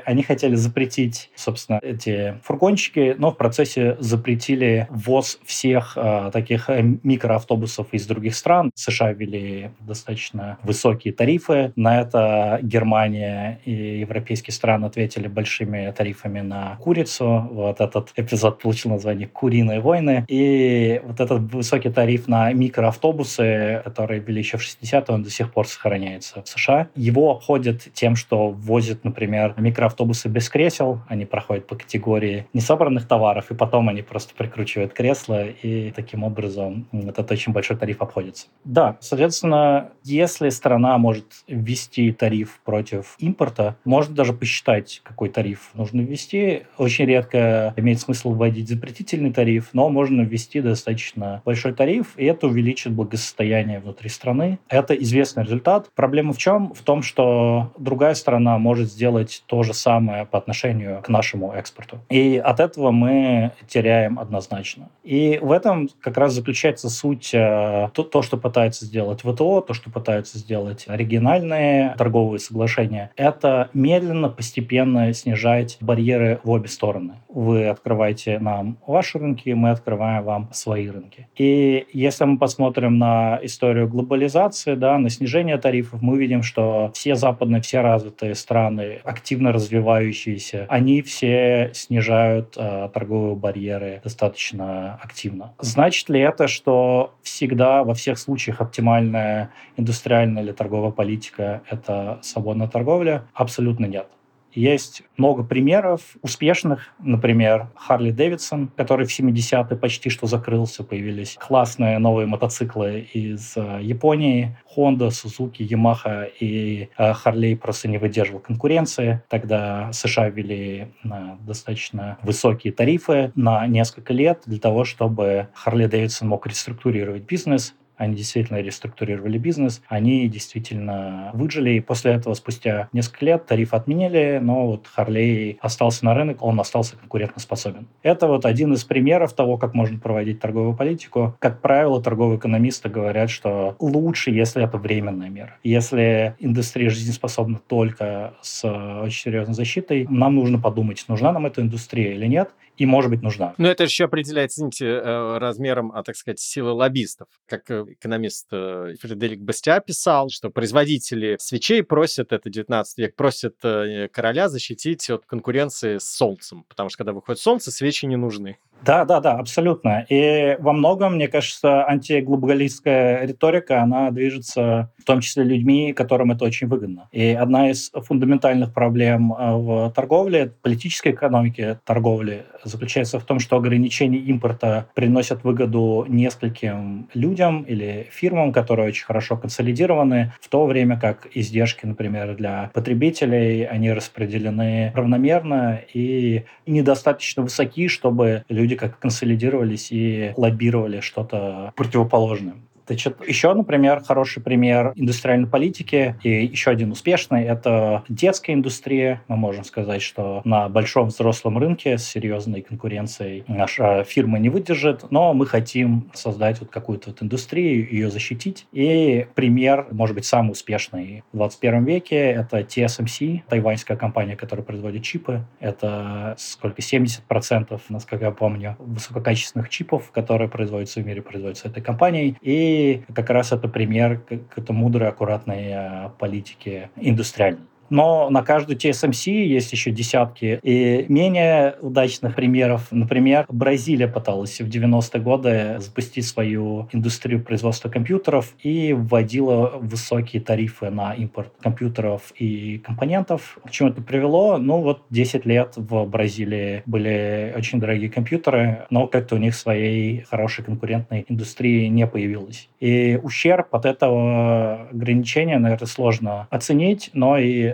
они 0.05 0.23
хотели 0.23 0.55
запретить, 0.55 1.29
собственно, 1.35 1.79
эти 1.81 2.35
фургончики, 2.43 3.15
но 3.17 3.31
в 3.31 3.37
процессе 3.37 3.97
запретили 3.99 4.87
ввоз 4.89 5.39
всех 5.45 5.93
э, 5.95 6.29
таких 6.31 6.69
микроавтобусов 6.69 7.87
из 7.93 8.05
других 8.07 8.35
стран. 8.35 8.71
США 8.75 9.13
ввели 9.13 9.71
достаточно 9.79 10.57
высокие 10.63 11.13
тарифы. 11.13 11.71
На 11.75 12.01
это 12.01 12.59
Германия 12.61 13.59
и 13.65 13.99
европейские 13.99 14.53
страны 14.53 14.85
ответили 14.85 15.27
большими 15.27 15.91
тарифами 15.95 16.41
на 16.41 16.77
курицу. 16.81 17.47
Вот 17.51 17.81
этот 17.81 18.11
эпизод 18.15 18.61
получил 18.61 18.91
название 18.91 19.27
«Куриные 19.27 19.79
войны». 19.79 20.25
И 20.27 21.01
вот 21.03 21.19
этот 21.19 21.53
высокий 21.53 21.89
тариф 21.89 22.27
на 22.27 22.51
микроавтобусы, 22.53 23.81
которые 23.83 24.19
ввели 24.19 24.39
еще 24.39 24.57
в 24.57 24.61
60-е, 24.61 25.03
он 25.15 25.23
до 25.23 25.29
сих 25.29 25.51
пор 25.51 25.67
сохраняется 25.67 26.41
в 26.43 26.47
США. 26.47 26.89
Его 26.95 27.31
обходят 27.31 27.87
тем, 27.93 28.15
что 28.15 28.49
ввозят, 28.49 29.03
например, 29.03 29.38
например, 29.47 29.69
микроавтобусы 29.69 30.29
без 30.29 30.49
кресел, 30.49 31.01
они 31.07 31.25
проходят 31.25 31.67
по 31.67 31.75
категории 31.75 32.47
несобранных 32.53 33.07
товаров, 33.07 33.51
и 33.51 33.55
потом 33.55 33.89
они 33.89 34.01
просто 34.01 34.33
прикручивают 34.35 34.93
кресло, 34.93 35.47
и 35.47 35.91
таким 35.91 36.23
образом 36.23 36.87
этот 36.91 37.31
очень 37.31 37.53
большой 37.53 37.77
тариф 37.77 38.01
обходится. 38.01 38.47
Да, 38.63 38.97
соответственно, 38.99 39.91
если 40.03 40.49
страна 40.49 40.97
может 40.97 41.25
ввести 41.47 42.11
тариф 42.11 42.59
против 42.65 43.15
импорта, 43.19 43.77
можно 43.85 44.15
даже 44.15 44.33
посчитать, 44.33 45.01
какой 45.03 45.29
тариф 45.29 45.69
нужно 45.73 46.01
ввести. 46.01 46.63
Очень 46.77 47.05
редко 47.05 47.73
имеет 47.77 47.99
смысл 47.99 48.33
вводить 48.33 48.69
запретительный 48.69 49.31
тариф, 49.31 49.69
но 49.73 49.89
можно 49.89 50.21
ввести 50.21 50.61
достаточно 50.61 51.41
большой 51.45 51.73
тариф, 51.73 52.13
и 52.17 52.25
это 52.25 52.47
увеличит 52.47 52.93
благосостояние 52.93 53.79
внутри 53.79 54.09
страны. 54.09 54.59
Это 54.67 54.93
известный 54.95 55.43
результат. 55.43 55.89
Проблема 55.95 56.33
в 56.33 56.37
чем? 56.37 56.73
В 56.73 56.81
том, 56.81 57.01
что 57.01 57.71
другая 57.77 58.13
страна 58.13 58.57
может 58.57 58.91
сделать 58.91 59.28
то 59.45 59.63
же 59.63 59.73
самое 59.73 60.25
по 60.25 60.37
отношению 60.37 61.01
к 61.01 61.09
нашему 61.09 61.53
экспорту. 61.53 61.99
И 62.09 62.37
от 62.37 62.59
этого 62.59 62.91
мы 62.91 63.51
теряем 63.67 64.19
однозначно. 64.19 64.89
И 65.03 65.39
в 65.41 65.51
этом 65.51 65.89
как 66.01 66.17
раз 66.17 66.33
заключается 66.33 66.89
суть 66.89 67.33
э, 67.33 67.89
то, 67.93 68.03
то 68.03 68.21
что 68.21 68.37
пытается 68.37 68.85
сделать 68.85 69.21
ВТО, 69.21 69.61
то, 69.61 69.73
что 69.73 69.89
пытаются 69.89 70.37
сделать 70.37 70.85
региональные 70.87 71.95
торговые 71.97 72.39
соглашения. 72.39 73.11
Это 73.15 73.69
медленно, 73.73 74.29
постепенно 74.29 75.11
снижать 75.13 75.77
барьеры 75.81 76.39
в 76.43 76.49
обе 76.49 76.67
стороны. 76.67 77.15
Вы 77.29 77.67
открываете 77.67 78.39
нам 78.39 78.77
ваши 78.85 79.19
рынки, 79.19 79.49
мы 79.51 79.71
открываем 79.71 80.23
вам 80.23 80.49
свои 80.51 80.89
рынки. 80.89 81.27
И 81.37 81.87
если 81.93 82.25
мы 82.25 82.37
посмотрим 82.37 82.97
на 82.97 83.39
историю 83.43 83.87
глобализации, 83.87 84.75
да, 84.75 84.97
на 84.97 85.09
снижение 85.09 85.57
тарифов, 85.57 86.01
мы 86.01 86.17
видим, 86.17 86.43
что 86.43 86.91
все 86.93 87.15
западные, 87.15 87.61
все 87.61 87.81
развитые 87.81 88.35
страны, 88.35 88.99
активно 89.19 89.51
развивающиеся, 89.51 90.65
они 90.69 91.01
все 91.01 91.71
снижают 91.73 92.55
э, 92.57 92.89
торговые 92.93 93.35
барьеры 93.35 93.99
достаточно 94.03 94.95
активно. 95.03 95.53
Значит 95.59 96.09
ли 96.09 96.21
это, 96.21 96.47
что 96.47 97.13
всегда 97.21 97.83
во 97.83 97.93
всех 97.93 98.17
случаях 98.17 98.61
оптимальная 98.61 99.51
индустриальная 99.77 100.41
или 100.43 100.53
торговая 100.53 100.91
политика— 100.91 101.61
это 101.69 102.19
свободная 102.21 102.67
торговля? 102.67 103.25
Абсолютно 103.33 103.85
нет. 103.85 104.07
Есть 104.53 105.03
много 105.17 105.43
примеров 105.43 106.01
успешных, 106.21 106.89
например, 106.99 107.67
Харли 107.75 108.11
Дэвидсон, 108.11 108.69
который 108.75 109.05
в 109.05 109.19
70-е 109.19 109.77
почти 109.77 110.09
что 110.09 110.27
закрылся, 110.27 110.83
появились 110.83 111.37
классные 111.39 111.99
новые 111.99 112.27
мотоциклы 112.27 113.07
из 113.13 113.55
э, 113.55 113.79
Японии, 113.81 114.57
Honda, 114.75 115.09
Suzuki, 115.09 115.59
Yamaha 115.67 116.29
и 116.39 116.89
Harley 116.97 117.53
э, 117.53 117.57
просто 117.57 117.87
не 117.87 117.97
выдерживал 117.97 118.39
конкуренции. 118.39 119.21
Тогда 119.29 119.91
США 119.93 120.29
ввели 120.29 120.87
на 121.03 121.37
достаточно 121.41 122.17
высокие 122.23 122.73
тарифы 122.73 123.31
на 123.35 123.67
несколько 123.67 124.13
лет 124.13 124.41
для 124.45 124.59
того, 124.59 124.83
чтобы 124.83 125.49
Harley 125.65 125.89
Davidson 125.89 126.25
мог 126.25 126.47
реструктурировать 126.47 127.23
бизнес, 127.23 127.75
они 127.99 128.15
действительно 128.15 128.61
реструктурировали 128.61 129.37
бизнес, 129.37 129.81
они 129.87 130.27
действительно 130.29 131.31
выжили, 131.33 131.71
и 131.71 131.79
после 131.81 132.13
этого, 132.13 132.33
спустя 132.33 132.87
несколько 132.93 133.25
лет, 133.25 133.45
тариф 133.45 133.73
отменили, 133.73 134.39
но 134.41 134.67
вот 134.67 134.87
Харлей 134.87 135.59
остался 135.61 136.05
на 136.05 136.15
рынок, 136.15 136.41
он 136.41 136.59
остался 136.59 136.95
конкурентоспособен. 136.95 137.87
Это 138.01 138.27
вот 138.27 138.45
один 138.45 138.73
из 138.73 138.85
примеров 138.85 139.33
того, 139.33 139.57
как 139.57 139.73
можно 139.73 139.99
проводить 139.99 140.39
торговую 140.39 140.75
политику. 140.75 141.35
Как 141.39 141.61
правило, 141.61 142.01
торговые 142.01 142.39
экономисты 142.39 142.87
говорят, 142.87 143.29
что 143.29 143.75
лучше, 143.79 144.31
если 144.31 144.63
это 144.63 144.77
временная 144.77 145.29
мера. 145.29 145.57
Если 145.63 146.35
индустрия 146.39 146.89
жизнеспособна 146.89 147.59
только 147.67 148.33
с 148.41 148.65
очень 148.65 149.23
серьезной 149.23 149.55
защитой, 149.55 150.07
нам 150.09 150.35
нужно 150.35 150.57
подумать, 150.57 151.03
нужна 151.09 151.33
нам 151.33 151.45
эта 151.45 151.61
индустрия 151.61 152.13
или 152.13 152.27
нет, 152.27 152.51
и, 152.79 152.85
может 152.85 153.11
быть, 153.11 153.21
нужна. 153.21 153.53
Но 153.57 153.67
это 153.67 153.83
еще 153.83 154.05
определяется, 154.05 154.61
извините, 154.61 154.85
э, 154.87 155.37
размером, 155.37 155.91
а, 155.91 156.01
так 156.01 156.15
сказать, 156.15 156.39
силы 156.39 156.71
лоббистов. 156.71 157.27
Как 157.45 157.69
э, 157.69 157.85
экономист 157.89 158.47
э, 158.53 158.95
Фредерик 159.01 159.41
Бастиа 159.41 159.81
писал, 159.81 160.29
что 160.29 160.49
производители 160.49 161.35
свечей 161.41 161.83
просят, 161.83 162.31
это 162.31 162.49
19 162.49 162.97
век, 162.97 163.15
просят 163.17 163.57
короля 163.59 164.47
защитить 164.47 165.09
от 165.09 165.25
конкуренции 165.25 165.97
с 165.97 166.05
солнцем, 166.05 166.63
потому 166.69 166.87
что 166.87 166.99
когда 166.99 167.11
выходит 167.11 167.41
солнце, 167.41 167.69
свечи 167.69 168.05
не 168.05 168.15
нужны. 168.15 168.57
Да, 168.81 169.03
да, 169.03 169.19
да, 169.19 169.33
абсолютно. 169.33 170.05
И 170.09 170.55
во 170.59 170.71
многом, 170.73 171.15
мне 171.15 171.27
кажется, 171.27 171.85
антиглобалистская 171.85 173.25
риторика, 173.25 173.81
она 173.81 174.09
движется 174.11 174.91
в 174.97 175.03
том 175.03 175.19
числе 175.21 175.43
людьми, 175.43 175.93
которым 175.93 176.31
это 176.31 176.45
очень 176.45 176.67
выгодно. 176.67 177.09
И 177.11 177.31
одна 177.31 177.69
из 177.71 177.91
фундаментальных 177.93 178.73
проблем 178.73 179.33
в 179.37 179.91
торговле, 179.95 180.53
политической 180.61 181.11
экономике 181.11 181.79
торговли, 181.83 182.45
заключается 182.63 183.19
в 183.19 183.25
том, 183.25 183.39
что 183.39 183.57
ограничения 183.57 184.19
импорта 184.19 184.87
приносят 184.95 185.43
выгоду 185.43 186.05
нескольким 186.07 187.09
людям 187.13 187.63
или 187.63 188.07
фирмам, 188.11 188.53
которые 188.53 188.87
очень 188.87 189.05
хорошо 189.05 189.35
консолидированы, 189.35 190.33
в 190.39 190.47
то 190.47 190.65
время 190.65 190.99
как 190.99 191.27
издержки, 191.33 191.85
например, 191.85 192.35
для 192.35 192.71
потребителей, 192.73 193.65
они 193.65 193.91
распределены 193.91 194.91
равномерно 194.95 195.81
и 195.93 196.45
недостаточно 196.65 197.43
высоки, 197.43 197.87
чтобы 197.87 198.43
люди 198.47 198.68
как 198.75 198.99
консолидировались 198.99 199.91
и 199.91 200.33
лоббировали 200.37 200.99
что-то 201.01 201.73
противоположное. 201.75 202.55
Значит, 202.89 203.17
еще, 203.27 203.53
например, 203.53 204.01
хороший 204.03 204.41
пример 204.41 204.93
индустриальной 204.95 205.47
политики 205.47 206.15
и 206.23 206.43
еще 206.43 206.71
один 206.71 206.91
успешный– 206.91 207.43
это 207.45 208.03
детская 208.09 208.53
индустрия. 208.53 209.21
Мы 209.27 209.37
можем 209.37 209.63
сказать, 209.63 210.01
что 210.01 210.41
на 210.43 210.67
большом 210.69 211.09
взрослом 211.09 211.59
рынке 211.59 211.99
с 211.99 212.03
серьезной 212.03 212.61
конкуренцией 212.61 213.43
наша 213.47 214.03
фирма 214.05 214.39
не 214.39 214.49
выдержит, 214.49 215.11
но 215.11 215.35
мы 215.35 215.45
хотим 215.45 216.09
создать 216.15 216.61
вот 216.61 216.71
какую-то 216.71 217.11
вот 217.11 217.21
индустрию, 217.21 217.87
ее 217.91 218.09
защитить. 218.09 218.65
И 218.71 219.27
пример, 219.35 219.85
может 219.91 220.15
быть, 220.15 220.25
самый 220.25 220.53
успешный 220.53 221.23
в 221.31 221.37
21 221.37 221.85
веке– 221.85 222.15
это 222.17 222.61
TSMC, 222.61 223.41
тайваньская 223.47 223.97
компания, 223.97 224.35
которая 224.35 224.65
производит 224.65 225.03
чипы. 225.03 225.43
Это 225.59 226.33
сколько? 226.39 226.81
70%, 226.81 227.79
насколько 227.89 228.25
я 228.25 228.31
помню, 228.31 228.77
высококачественных 228.79 229.69
чипов, 229.69 230.09
которые 230.09 230.49
производятся 230.49 231.01
в 231.01 231.05
мире, 231.05 231.21
производятся 231.21 231.67
этой 231.67 231.83
компанией. 231.83 232.35
И 232.41 232.78
как 233.13 233.29
раз 233.29 233.51
это 233.51 233.67
пример 233.67 234.21
какой-то 234.27 234.73
мудрой, 234.73 235.09
аккуратной 235.09 235.71
э, 235.71 236.09
политики 236.19 236.89
индустриальной. 236.95 237.65
Но 237.89 238.29
на 238.29 238.41
каждую 238.41 238.77
TSMC 238.77 239.31
есть 239.31 239.71
еще 239.71 239.91
десятки 239.91 240.59
и 240.63 241.05
менее 241.09 241.75
удачных 241.81 242.35
примеров. 242.35 242.87
Например, 242.91 243.45
Бразилия 243.49 244.07
пыталась 244.07 244.59
в 244.59 244.67
90-е 244.67 245.21
годы 245.21 245.75
запустить 245.79 246.27
свою 246.27 246.87
индустрию 246.91 247.43
производства 247.43 247.89
компьютеров 247.89 248.53
и 248.61 248.93
вводила 248.93 249.73
высокие 249.81 250.41
тарифы 250.41 250.89
на 250.89 251.13
импорт 251.13 251.53
компьютеров 251.61 252.33
и 252.37 252.79
компонентов. 252.79 253.57
К 253.65 253.71
чему 253.71 253.89
это 253.89 254.01
привело? 254.01 254.57
Ну 254.57 254.81
вот 254.81 255.03
10 255.09 255.45
лет 255.45 255.73
в 255.75 256.05
Бразилии 256.05 256.83
были 256.85 257.53
очень 257.55 257.79
дорогие 257.79 258.09
компьютеры, 258.09 258.85
но 258.89 259.07
как-то 259.07 259.35
у 259.35 259.37
них 259.37 259.55
своей 259.55 260.21
хорошей 260.29 260.63
конкурентной 260.63 261.25
индустрии 261.27 261.87
не 261.87 262.07
появилось. 262.07 262.69
И 262.79 263.19
ущерб 263.21 263.73
от 263.73 263.85
этого 263.85 264.89
ограничения, 264.91 265.57
наверное, 265.57 265.87
сложно 265.87 266.47
оценить, 266.49 267.09
но 267.13 267.37
и 267.37 267.73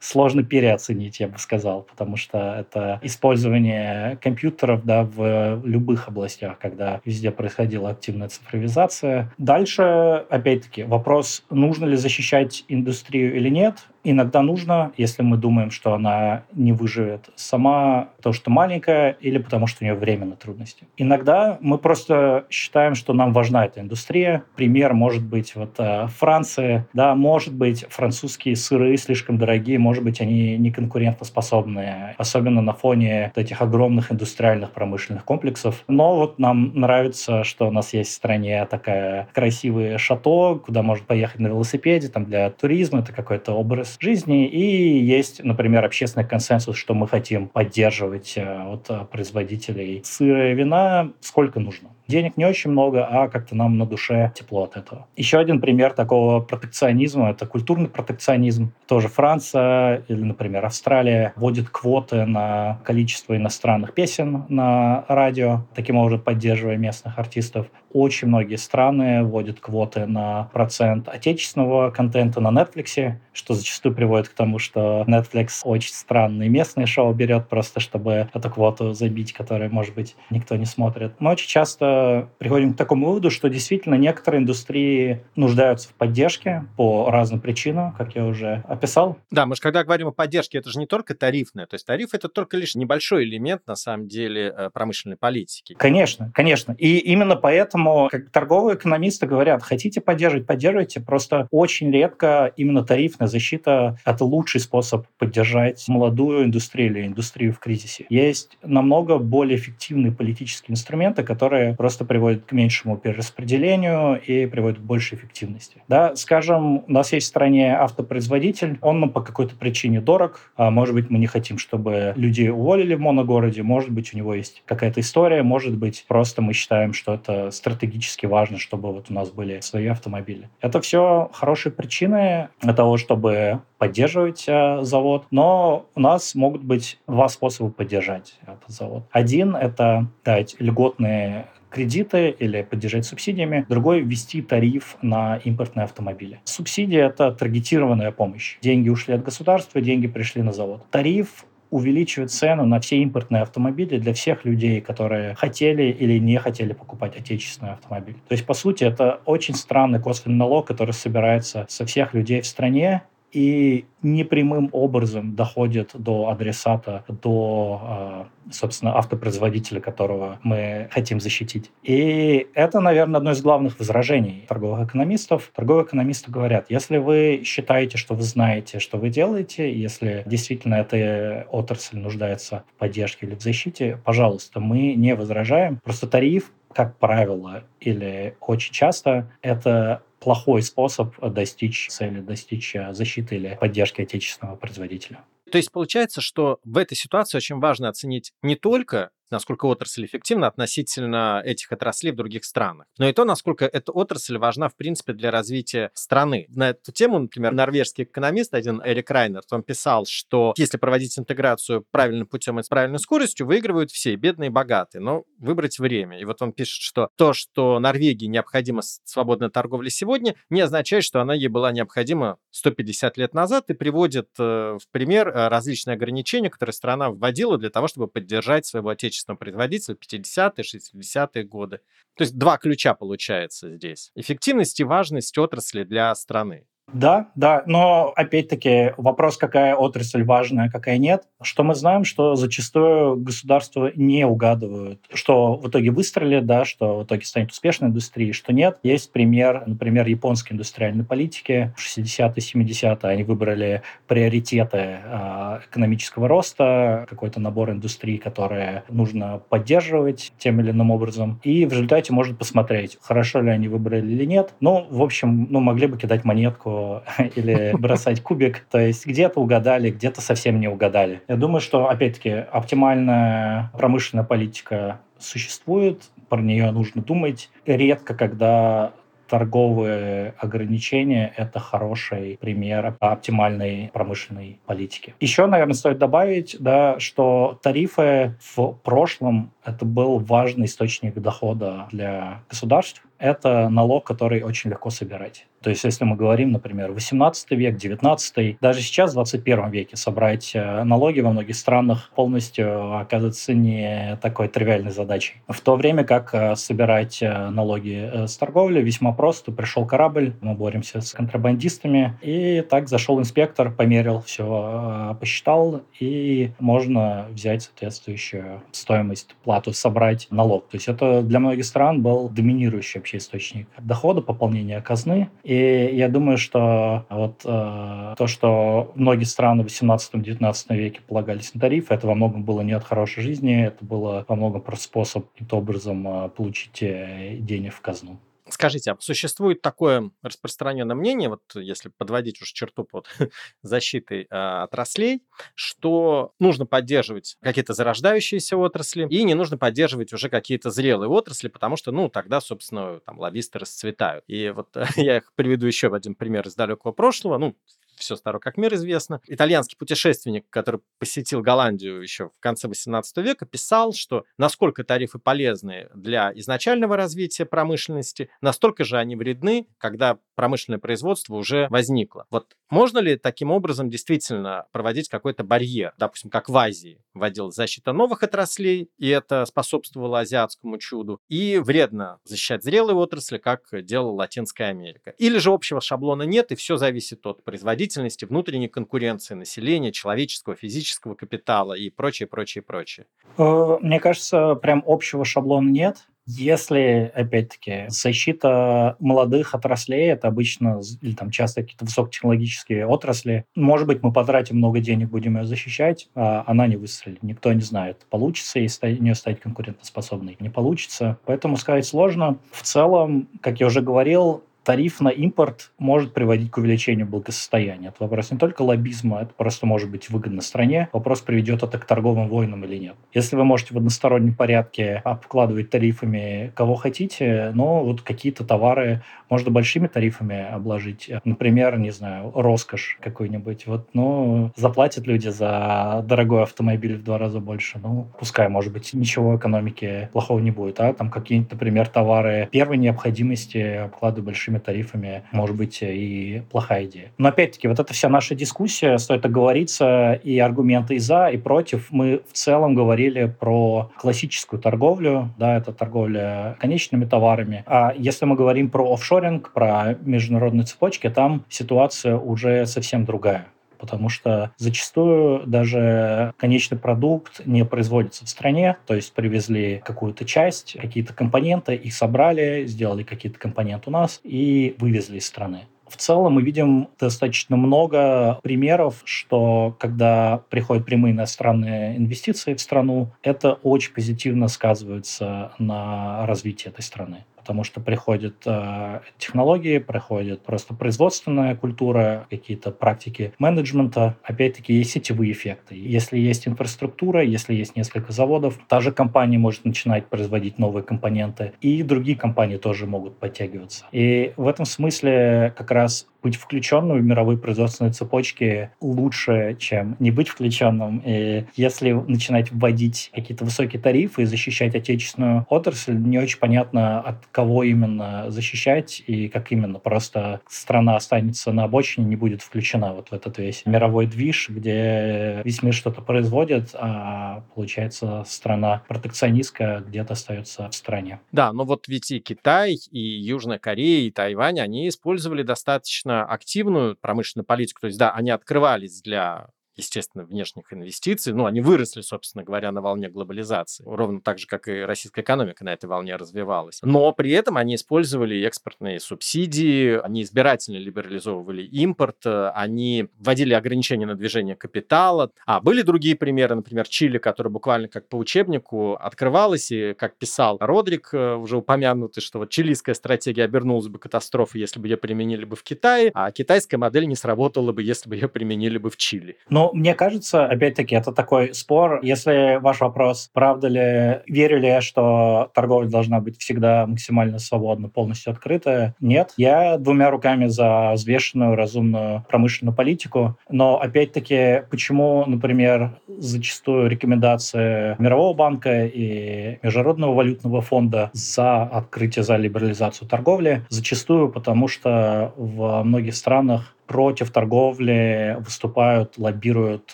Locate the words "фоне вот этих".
32.72-33.62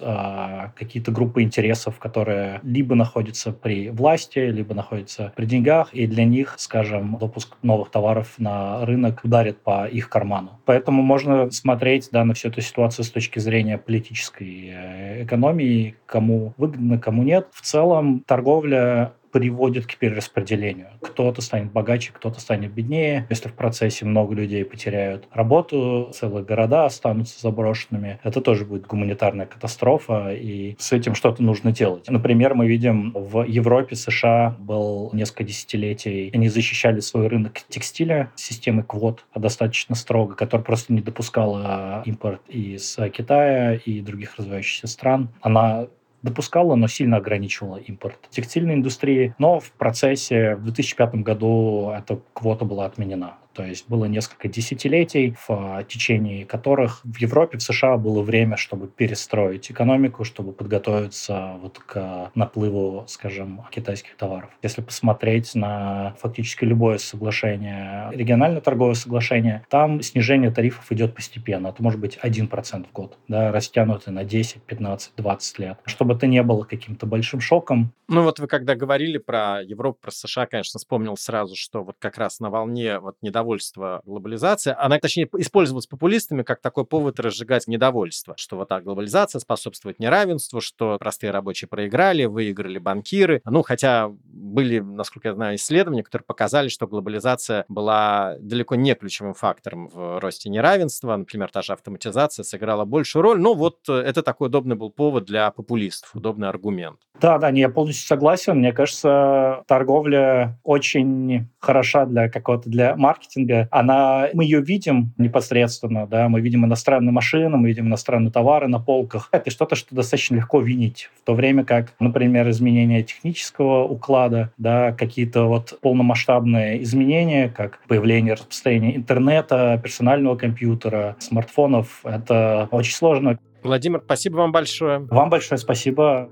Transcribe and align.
э, 0.00 0.70
какие-то 0.76 1.10
группы 1.10 1.42
интересов, 1.42 1.98
которые 1.98 2.60
либо 2.62 2.94
находятся 2.94 3.52
при 3.52 3.90
власти, 3.90 4.38
либо 4.38 4.74
находятся 4.74 5.32
при 5.36 5.46
деньгах, 5.46 5.92
и 5.92 6.06
для 6.06 6.24
них, 6.24 6.54
скажем, 6.58 7.16
допуск 7.18 7.56
новых 7.62 7.90
товаров 7.90 8.34
на 8.38 8.84
рынок 8.84 9.20
ударит 9.24 9.58
по 9.62 9.86
их 9.86 10.08
карману. 10.08 10.60
Поэтому 10.64 11.02
можно 11.02 11.50
смотреть 11.50 12.08
да, 12.12 12.24
на 12.24 12.34
всю 12.34 12.48
эту 12.48 12.60
ситуацию 12.60 13.04
с 13.04 13.10
точки 13.10 13.38
зрения 13.38 13.78
политической 13.78 14.70
э, 14.72 15.24
экономии, 15.24 15.96
кому 16.06 16.54
выгодно, 16.56 16.98
кому 16.98 17.22
нет. 17.22 17.48
В 17.52 17.62
целом 17.62 18.22
торговля 18.26 19.12
приводит 19.32 19.86
к 19.86 19.96
перераспределению. 19.96 20.90
Кто-то 21.00 21.40
станет 21.40 21.72
богаче, 21.72 22.12
кто-то 22.12 22.40
станет 22.40 22.72
беднее. 22.72 23.26
Если 23.30 23.48
в 23.48 23.54
процессе 23.54 24.04
много 24.04 24.34
людей 24.34 24.64
потеряют 24.64 25.26
работу, 25.32 26.10
целые 26.14 26.44
города 26.44 26.84
останутся 26.84 27.40
заброшенными, 27.40 28.20
это 28.22 28.40
тоже 28.40 28.64
будет 28.64 28.86
гуманитарная 28.86 29.46
катастрофа, 29.46 30.32
и 30.32 30.76
с 30.78 30.92
этим 30.92 31.14
что-то 31.14 31.42
нужно 31.42 31.72
делать. 31.72 32.08
Например, 32.08 32.54
мы 32.54 32.66
видим 32.66 33.12
в 33.14 33.42
Европе, 33.44 33.96
США 33.96 34.56
был 34.58 35.10
несколько 35.12 35.44
десятилетий, 35.44 36.30
они 36.32 36.48
защищали 36.48 37.00
свой 37.00 37.28
рынок 37.28 37.60
текстиля 37.68 38.30
системой 38.36 38.84
квот 38.84 39.24
достаточно 39.34 39.94
строго, 39.94 40.34
которая 40.34 40.64
просто 40.64 40.92
не 40.92 41.00
допускала 41.00 42.02
импорт 42.04 42.42
из 42.48 42.98
Китая 43.12 43.74
и 43.74 44.00
других 44.00 44.36
развивающихся 44.36 44.86
стран. 44.86 45.30
Она 45.40 45.86
допускала, 46.22 46.74
но 46.74 46.88
сильно 46.88 47.16
ограничивала 47.16 47.76
импорт 47.76 48.18
текстильной 48.30 48.74
индустрии. 48.74 49.34
Но 49.38 49.60
в 49.60 49.72
процессе 49.72 50.56
в 50.56 50.64
2005 50.64 51.16
году 51.16 51.90
эта 51.96 52.20
квота 52.32 52.64
была 52.64 52.86
отменена. 52.86 53.38
То 53.54 53.64
есть 53.64 53.88
было 53.88 54.06
несколько 54.06 54.48
десятилетий, 54.48 55.36
в 55.46 55.84
течение 55.88 56.46
которых 56.46 57.00
в 57.04 57.16
Европе, 57.18 57.58
в 57.58 57.62
США 57.62 57.96
было 57.98 58.22
время, 58.22 58.56
чтобы 58.56 58.88
перестроить 58.88 59.70
экономику, 59.70 60.24
чтобы 60.24 60.52
подготовиться 60.52 61.58
вот 61.60 61.78
к 61.78 62.30
наплыву, 62.34 63.04
скажем, 63.08 63.64
китайских 63.70 64.16
товаров. 64.16 64.50
Если 64.62 64.80
посмотреть 64.80 65.54
на 65.54 66.14
фактически 66.20 66.64
любое 66.64 66.98
соглашение, 66.98 68.10
региональное 68.12 68.60
торговое 68.60 68.94
соглашение, 68.94 69.66
там 69.68 70.00
снижение 70.00 70.50
тарифов 70.50 70.90
идет 70.90 71.14
постепенно. 71.14 71.68
Это 71.68 71.82
может 71.82 72.00
быть 72.00 72.18
1% 72.22 72.86
в 72.88 72.92
год, 72.92 73.18
да, 73.28 73.52
растянутый 73.52 74.12
на 74.12 74.24
10, 74.24 74.62
15, 74.62 75.12
20 75.16 75.58
лет. 75.58 75.78
Чтобы 75.84 76.14
это 76.14 76.26
не 76.26 76.42
было 76.42 76.64
каким-то 76.64 77.06
большим 77.06 77.40
шоком. 77.40 77.92
Ну 78.08 78.22
вот 78.22 78.38
вы 78.38 78.46
когда 78.46 78.74
говорили 78.74 79.18
про 79.18 79.62
Европу, 79.62 79.98
про 80.02 80.10
США, 80.10 80.46
конечно, 80.46 80.78
вспомнил 80.78 81.16
сразу, 81.16 81.54
что 81.56 81.84
вот 81.84 81.96
как 81.98 82.18
раз 82.18 82.40
на 82.40 82.50
волне 82.50 82.98
вот 82.98 83.16
недавно 83.20 83.41
недовольство 83.42 84.02
глобализации, 84.04 84.74
она, 84.78 84.98
точнее, 84.98 85.28
использовалась 85.38 85.86
популистами 85.86 86.42
как 86.42 86.60
такой 86.60 86.84
повод 86.84 87.18
разжигать 87.20 87.66
недовольство, 87.66 88.34
что 88.36 88.56
вот 88.56 88.68
так 88.68 88.84
глобализация 88.84 89.40
способствует 89.40 89.98
неравенству, 89.98 90.60
что 90.60 90.96
простые 90.98 91.30
рабочие 91.30 91.68
проиграли, 91.68 92.24
выиграли 92.24 92.78
банкиры. 92.78 93.42
Ну, 93.44 93.62
хотя 93.62 94.10
были, 94.24 94.78
насколько 94.80 95.28
я 95.28 95.34
знаю, 95.34 95.56
исследования, 95.56 96.02
которые 96.02 96.24
показали, 96.24 96.68
что 96.68 96.86
глобализация 96.86 97.64
была 97.68 98.36
далеко 98.40 98.76
не 98.76 98.94
ключевым 98.94 99.34
фактором 99.34 99.88
в 99.88 100.20
росте 100.20 100.48
неравенства. 100.48 101.16
Например, 101.16 101.50
та 101.50 101.62
же 101.62 101.72
автоматизация 101.72 102.44
сыграла 102.44 102.84
большую 102.84 103.22
роль. 103.22 103.40
Ну, 103.40 103.54
вот 103.54 103.78
э, 103.88 103.92
это 103.94 104.22
такой 104.22 104.48
удобный 104.48 104.76
был 104.76 104.90
повод 104.90 105.24
для 105.24 105.50
популистов, 105.50 106.14
удобный 106.14 106.48
аргумент. 106.48 106.98
Да, 107.20 107.38
да, 107.38 107.50
я 107.50 107.68
полностью 107.68 108.06
согласен. 108.06 108.58
Мне 108.58 108.72
кажется, 108.72 109.62
торговля 109.66 110.58
очень 110.62 111.48
хороша 111.60 112.06
для 112.06 112.28
какого-то 112.28 112.68
для 112.68 112.96
маркетинга. 112.96 113.31
Она, 113.70 114.28
мы 114.34 114.44
ее 114.44 114.60
видим 114.60 115.12
непосредственно, 115.18 116.06
да, 116.06 116.28
мы 116.28 116.40
видим 116.40 116.64
иностранные 116.64 117.12
машины, 117.12 117.56
мы 117.56 117.68
видим 117.68 117.86
иностранные 117.86 118.30
товары 118.30 118.68
на 118.68 118.78
полках. 118.78 119.28
Это 119.32 119.50
что-то, 119.50 119.74
что 119.74 119.94
достаточно 119.94 120.36
легко 120.36 120.60
винить, 120.60 121.10
в 121.20 121.24
то 121.24 121.34
время 121.34 121.64
как, 121.64 121.94
например, 122.00 122.48
изменение 122.50 123.02
технического 123.02 123.84
уклада, 123.84 124.52
да, 124.56 124.92
какие-то 124.92 125.44
вот 125.44 125.78
полномасштабные 125.80 126.82
изменения, 126.82 127.48
как 127.48 127.80
появление 127.88 128.34
распространения 128.34 128.96
интернета, 128.96 129.80
персонального 129.82 130.36
компьютера, 130.36 131.16
смартфонов, 131.18 132.00
это 132.04 132.68
очень 132.70 132.94
сложно. 132.94 133.38
Владимир, 133.62 134.02
спасибо 134.04 134.36
вам 134.38 134.52
большое. 134.52 134.98
Вам 134.98 135.30
большое 135.30 135.58
спасибо. 135.58 136.28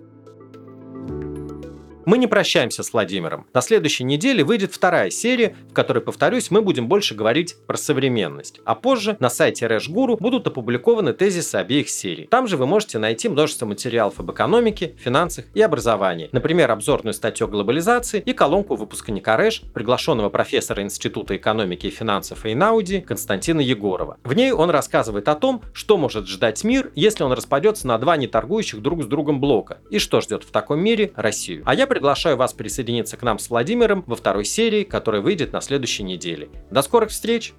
Мы 2.10 2.18
не 2.18 2.26
прощаемся 2.26 2.82
с 2.82 2.92
Владимиром. 2.92 3.46
На 3.54 3.60
следующей 3.60 4.02
неделе 4.02 4.42
выйдет 4.42 4.74
вторая 4.74 5.10
серия, 5.10 5.54
в 5.70 5.72
которой, 5.72 6.00
повторюсь, 6.00 6.50
мы 6.50 6.60
будем 6.60 6.88
больше 6.88 7.14
говорить 7.14 7.54
про 7.68 7.76
современность. 7.76 8.60
А 8.64 8.74
позже 8.74 9.16
на 9.20 9.30
сайте 9.30 9.68
Рэш-Гуру 9.68 10.16
будут 10.16 10.44
опубликованы 10.48 11.12
тезисы 11.12 11.54
обеих 11.54 11.88
серий. 11.88 12.26
Там 12.26 12.48
же 12.48 12.56
вы 12.56 12.66
можете 12.66 12.98
найти 12.98 13.28
множество 13.28 13.64
материалов 13.64 14.18
об 14.18 14.32
экономике, 14.32 14.96
финансах 14.98 15.44
и 15.54 15.62
образовании. 15.62 16.28
Например, 16.32 16.72
обзорную 16.72 17.14
статью 17.14 17.46
о 17.46 17.50
глобализации 17.50 18.20
и 18.26 18.32
колонку 18.32 18.74
выпускника 18.74 19.36
Рэш, 19.36 19.62
приглашенного 19.72 20.30
профессора 20.30 20.82
Института 20.82 21.36
экономики 21.36 21.86
и 21.86 21.90
финансов 21.90 22.44
Эйнауди 22.44 23.02
Константина 23.02 23.60
Егорова. 23.60 24.16
В 24.24 24.32
ней 24.32 24.50
он 24.50 24.70
рассказывает 24.70 25.28
о 25.28 25.36
том, 25.36 25.62
что 25.72 25.96
может 25.96 26.26
ждать 26.26 26.64
мир, 26.64 26.90
если 26.96 27.22
он 27.22 27.30
распадется 27.30 27.86
на 27.86 27.96
два 27.98 28.16
неторгующих 28.16 28.82
друг 28.82 29.04
с 29.04 29.06
другом 29.06 29.40
блока, 29.40 29.78
и 29.90 30.00
что 30.00 30.20
ждет 30.20 30.42
в 30.42 30.50
таком 30.50 30.80
мире 30.80 31.12
Россию. 31.14 31.62
А 31.66 31.72
я 31.76 31.86
приглашаю 32.00 32.38
вас 32.38 32.54
присоединиться 32.54 33.18
к 33.18 33.22
нам 33.22 33.38
с 33.38 33.50
Владимиром 33.50 34.04
во 34.06 34.16
второй 34.16 34.46
серии, 34.46 34.84
которая 34.84 35.20
выйдет 35.20 35.52
на 35.52 35.60
следующей 35.60 36.02
неделе. 36.02 36.48
До 36.70 36.80
скорых 36.80 37.10
встреч! 37.10 37.52